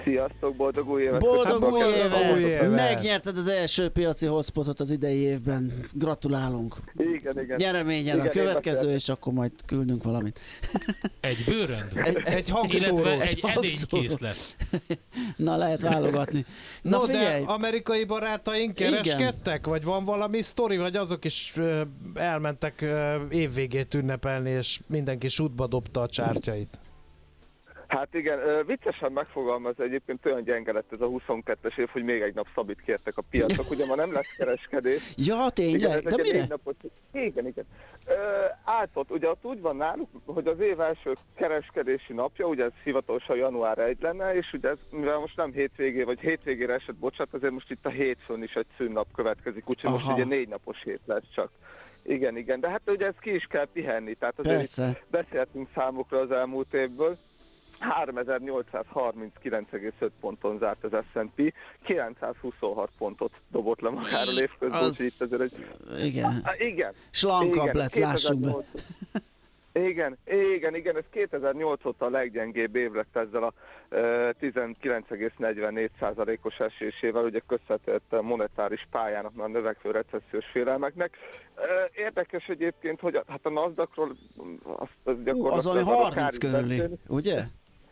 Sziasztok, 0.04 0.56
boldog 0.56 0.88
új 0.88 1.02
évet! 1.02 1.20
Boldog 1.20 1.72
új 1.72 1.80
évet! 1.80 2.32
új 2.32 2.40
évet! 2.40 2.70
Megnyerted 2.70 3.36
az 3.36 3.46
első 3.46 3.88
piaci 3.88 4.26
hotspotot 4.26 4.80
az 4.80 4.90
idei 4.90 5.16
évben. 5.16 5.72
Gratulálunk! 5.92 6.76
Igen, 6.96 7.40
igen. 7.40 7.56
Nyereményen 7.56 8.16
igen, 8.16 8.26
a 8.26 8.30
következő, 8.30 8.90
és 8.90 9.08
akkor 9.08 9.32
majd 9.32 9.52
küldünk 9.66 10.02
valamit. 10.02 10.40
Egy 11.20 11.44
bőrön? 11.46 11.88
Egy, 11.94 12.22
egy 12.24 12.50
hangszóró. 12.50 13.06
egy 13.06 13.40
edénykészlet. 13.42 14.56
Na, 15.36 15.56
lehet 15.56 15.82
válogatni. 15.82 16.44
Na, 16.82 16.96
no, 16.96 17.04
figyelj! 17.04 17.44
de 17.44 17.50
amerikai 17.50 18.04
barátaink 18.04 18.74
kereskedtek? 18.74 19.58
Igen. 19.58 19.70
Vagy 19.70 19.84
van 19.84 20.04
valami 20.04 20.42
sztori, 20.42 20.76
vagy 20.76 20.96
azok 20.96 21.24
is 21.24 21.54
elmentek 22.14 22.84
évvégét 23.30 23.94
ünnepelni, 23.94 24.50
és 24.50 24.80
mindenki 24.86 25.28
sútba 25.28 25.66
dobta 25.66 26.00
a 26.00 26.08
csártyait? 26.08 26.78
Hát 27.90 28.14
igen, 28.14 28.66
viccesen 28.66 29.12
megfogalmaz 29.12 29.80
egyébként 29.80 30.26
olyan 30.26 30.42
gyenge 30.44 30.72
lett 30.72 30.92
ez 30.92 31.00
a 31.00 31.06
22-es 31.06 31.78
év, 31.78 31.88
hogy 31.88 32.04
még 32.04 32.20
egy 32.20 32.34
nap 32.34 32.46
szabit 32.54 32.80
kértek 32.80 33.16
a 33.16 33.22
piacok, 33.30 33.70
ugye 33.70 33.86
ma 33.86 33.94
nem 33.94 34.12
lesz 34.12 34.34
kereskedés. 34.36 35.12
Ja, 35.30 35.48
tényleg? 35.50 35.98
Igen, 35.98 36.02
De 36.02 36.22
mire? 36.22 36.46
Napot, 36.48 36.76
igen, 37.12 37.46
igen. 37.46 37.64
Ö, 38.06 38.12
átott, 38.64 39.10
ugye 39.10 39.28
ott 39.28 39.44
úgy 39.44 39.60
van 39.60 39.76
náluk, 39.76 40.08
hogy 40.24 40.46
az 40.46 40.60
év 40.60 40.80
első 40.80 41.12
kereskedési 41.36 42.12
napja, 42.12 42.46
ugye 42.46 42.64
ez 42.64 42.70
hivatalosan 42.84 43.36
január 43.36 43.78
1 43.78 43.96
lenne, 44.00 44.34
és 44.34 44.52
ugye 44.52 44.68
ez, 44.68 44.78
mivel 44.90 45.18
most 45.18 45.36
nem 45.36 45.52
hétvégé, 45.52 46.02
vagy 46.02 46.20
hétvégére 46.20 46.74
esett, 46.74 46.96
bocsánat, 46.96 47.34
azért 47.34 47.52
most 47.52 47.70
itt 47.70 47.86
a 47.86 47.90
hétfőn 47.90 48.42
is 48.42 48.54
egy 48.54 48.66
szűnnap 48.76 49.06
következik, 49.14 49.68
úgyhogy 49.68 49.90
Aha. 49.90 50.04
most 50.04 50.16
ugye 50.16 50.24
négy 50.24 50.48
napos 50.48 50.82
hét 50.82 51.00
lesz 51.06 51.30
csak. 51.34 51.50
Igen, 52.02 52.36
igen, 52.36 52.60
de 52.60 52.68
hát 52.68 52.82
ugye 52.86 53.06
ezt 53.06 53.20
ki 53.20 53.34
is 53.34 53.46
kell 53.46 53.66
pihenni, 53.72 54.14
tehát 54.14 54.38
azért 54.38 54.60
beszéltünk 55.10 55.68
számokra 55.74 56.18
az 56.18 56.30
elmúlt 56.30 56.74
évből. 56.74 57.18
3839,5 57.80 60.10
ponton 60.20 60.58
zárt 60.58 60.84
az 60.84 60.92
S&P, 61.12 61.52
926 61.82 62.90
pontot 62.98 63.32
dobott 63.50 63.80
le 63.80 63.90
magáról 63.90 64.38
évközben, 64.38 64.82
az... 64.82 65.00
itt 65.00 65.20
azért 65.20 65.40
egy... 65.40 65.66
Igen. 66.04 66.40
A, 66.44 66.54
igen. 66.58 66.92
Slankabb 67.10 67.64
igen, 67.64 67.76
lett, 67.76 67.94
lássuk 67.94 68.38
be. 68.38 68.56
Igen, 69.72 70.18
igen, 70.54 70.74
igen, 70.74 70.96
ez 70.96 71.04
2008 71.10 71.84
óta 71.84 72.06
a 72.06 72.10
leggyengébb 72.10 72.76
év 72.76 72.92
lett 72.92 73.16
ezzel 73.16 73.42
a 73.42 73.52
e, 73.88 73.98
19,44%-os 74.40 76.60
esésével, 76.60 77.24
ugye 77.24 77.40
köszönhetett 77.46 78.22
monetáris 78.22 78.86
pályának, 78.90 79.32
a 79.36 79.46
növekvő 79.46 79.90
recessziós 79.90 80.46
félelmeknek. 80.46 81.16
Érdekes 81.96 82.48
egyébként, 82.48 83.00
hogy 83.00 83.14
a, 83.14 83.24
hát 83.28 83.46
a 83.46 83.50
NASDAQ-ról 83.50 84.16
azt, 84.62 84.90
azt 85.04 85.24
gyakorlatilag... 85.24 85.58
Az 85.58 85.66
ami 85.66 85.82
30 85.82 86.38
körüli, 86.38 86.82
ugye? 87.06 87.42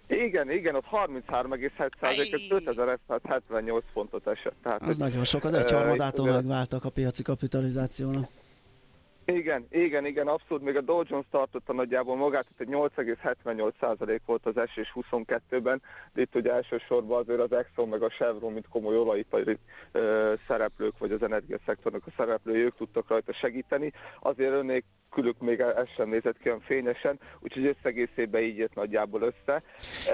Igen, 0.09 0.51
igen, 0.51 0.75
ott 0.75 0.85
33,7%-et 0.93 2.51
5178 2.51 3.85
pontot 3.93 4.27
esett. 4.27 4.55
Tehát, 4.63 4.83
az 4.83 4.97
nagyon 4.97 5.25
sok, 5.25 5.45
az 5.45 5.55
egyharmadától 5.55 6.27
megváltak 6.27 6.85
a 6.85 6.91
piaci 6.91 7.23
kapitalizációnak. 7.23 8.29
Igen, 9.25 9.67
igen, 9.71 10.07
igen, 10.07 10.29
abszolút. 10.29 10.63
Még 10.63 10.77
a 10.77 10.81
Dow 10.81 11.03
Jones 11.07 11.27
tartotta 11.31 11.73
nagyjából 11.73 12.17
magát, 12.17 12.47
hogy 12.57 12.67
8,78% 12.71 14.21
volt 14.27 14.47
az 14.47 14.57
esés 14.57 14.93
22-ben, 14.95 15.83
de 16.13 16.21
itt 16.21 16.35
ugye 16.35 16.53
elsősorban 16.53 17.19
azért 17.19 17.41
az 17.41 17.53
Exxon 17.53 17.89
meg 17.89 18.03
a 18.03 18.09
Chevron, 18.09 18.53
mint 18.53 18.69
komoly 18.69 18.97
olajipari 18.97 19.59
ö, 19.93 20.33
szereplők, 20.47 20.99
vagy 20.99 21.13
az 21.13 21.23
energiaszektornak 21.23 22.07
a 22.07 22.13
szereplői, 22.17 22.63
ők 22.63 22.77
tudtak 22.77 23.09
rajta 23.09 23.33
segíteni. 23.33 23.93
Azért 24.21 24.53
önnék 24.53 24.85
külük 25.11 25.39
még 25.39 25.61
ez 25.61 25.89
sem 25.97 26.09
nézett 26.09 26.39
ki 26.39 26.49
olyan 26.49 26.61
fényesen, 26.61 27.19
úgyhogy 27.41 27.77
összegészében 27.77 28.43
így 28.43 28.57
jött 28.57 28.75
nagyjából 28.75 29.23
össze. 29.23 29.63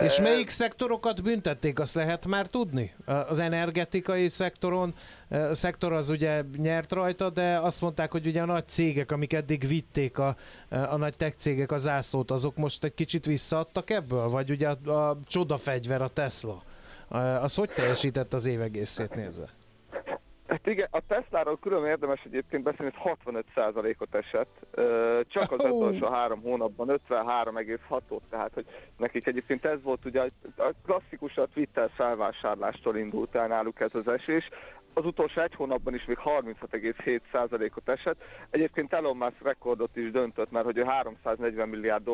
És 0.00 0.20
melyik 0.20 0.48
szektorokat 0.48 1.22
büntették, 1.22 1.78
azt 1.78 1.94
lehet 1.94 2.26
már 2.26 2.46
tudni? 2.46 2.94
Az 3.04 3.38
energetikai 3.38 4.28
szektoron, 4.28 4.94
a 5.28 5.54
szektor 5.54 5.92
az 5.92 6.10
ugye 6.10 6.42
nyert 6.56 6.92
rajta, 6.92 7.30
de 7.30 7.58
azt 7.58 7.80
mondták, 7.80 8.10
hogy 8.10 8.26
ugye 8.26 8.42
a 8.42 8.46
nagy 8.46 8.68
cégek, 8.68 9.12
amik 9.12 9.32
eddig 9.32 9.68
vitték 9.68 10.18
a, 10.18 10.36
a 10.68 10.96
nagy 10.96 11.16
tech 11.16 11.36
cégek 11.36 11.72
a 11.72 11.76
zászlót, 11.76 12.30
azok 12.30 12.56
most 12.56 12.84
egy 12.84 12.94
kicsit 12.94 13.26
visszaadtak 13.26 13.90
ebből? 13.90 14.28
Vagy 14.28 14.50
ugye 14.50 14.68
a, 14.68 15.08
a 15.08 15.18
csodafegyver, 15.26 16.02
a 16.02 16.08
Tesla? 16.08 16.62
Az 17.40 17.54
hogy 17.54 17.70
teljesített 17.70 18.32
az 18.32 18.46
év 18.46 18.60
egészét 18.60 19.14
nézve? 19.14 19.48
Hát 20.48 20.66
igen, 20.66 20.88
a 20.90 21.00
Tesláról 21.06 21.58
külön 21.58 21.84
érdemes 21.84 22.24
egyébként 22.24 22.62
beszélni, 22.62 22.92
hogy 22.96 23.16
65%-ot 23.24 24.14
esett, 24.14 24.66
csak 25.28 25.52
az 25.52 25.70
utolsó 25.70 26.06
három 26.06 26.40
hónapban 26.40 27.00
53,6-ot, 27.08 28.20
tehát 28.30 28.50
hogy 28.54 28.66
nekik 28.96 29.26
egyébként 29.26 29.64
ez 29.64 29.82
volt 29.82 30.04
ugye 30.04 30.28
a 30.56 30.70
klasszikus 30.84 31.36
a 31.36 31.46
Twitter 31.46 31.90
felvásárlástól 31.94 32.96
indult 32.96 33.34
el 33.34 33.46
náluk 33.46 33.80
ez 33.80 33.94
az 33.94 34.08
esés, 34.08 34.48
az 34.94 35.04
utolsó 35.04 35.40
egy 35.40 35.54
hónapban 35.54 35.94
is 35.94 36.04
még 36.04 36.18
36,7%-ot 36.24 37.88
esett. 37.88 38.22
Egyébként 38.50 38.92
Elon 38.92 39.16
Musk 39.16 39.42
rekordot 39.42 39.96
is 39.96 40.10
döntött, 40.10 40.50
mert 40.50 40.64
hogy 40.64 40.78
ő 40.78 40.82
340 40.82 41.68
milliárd 41.68 42.08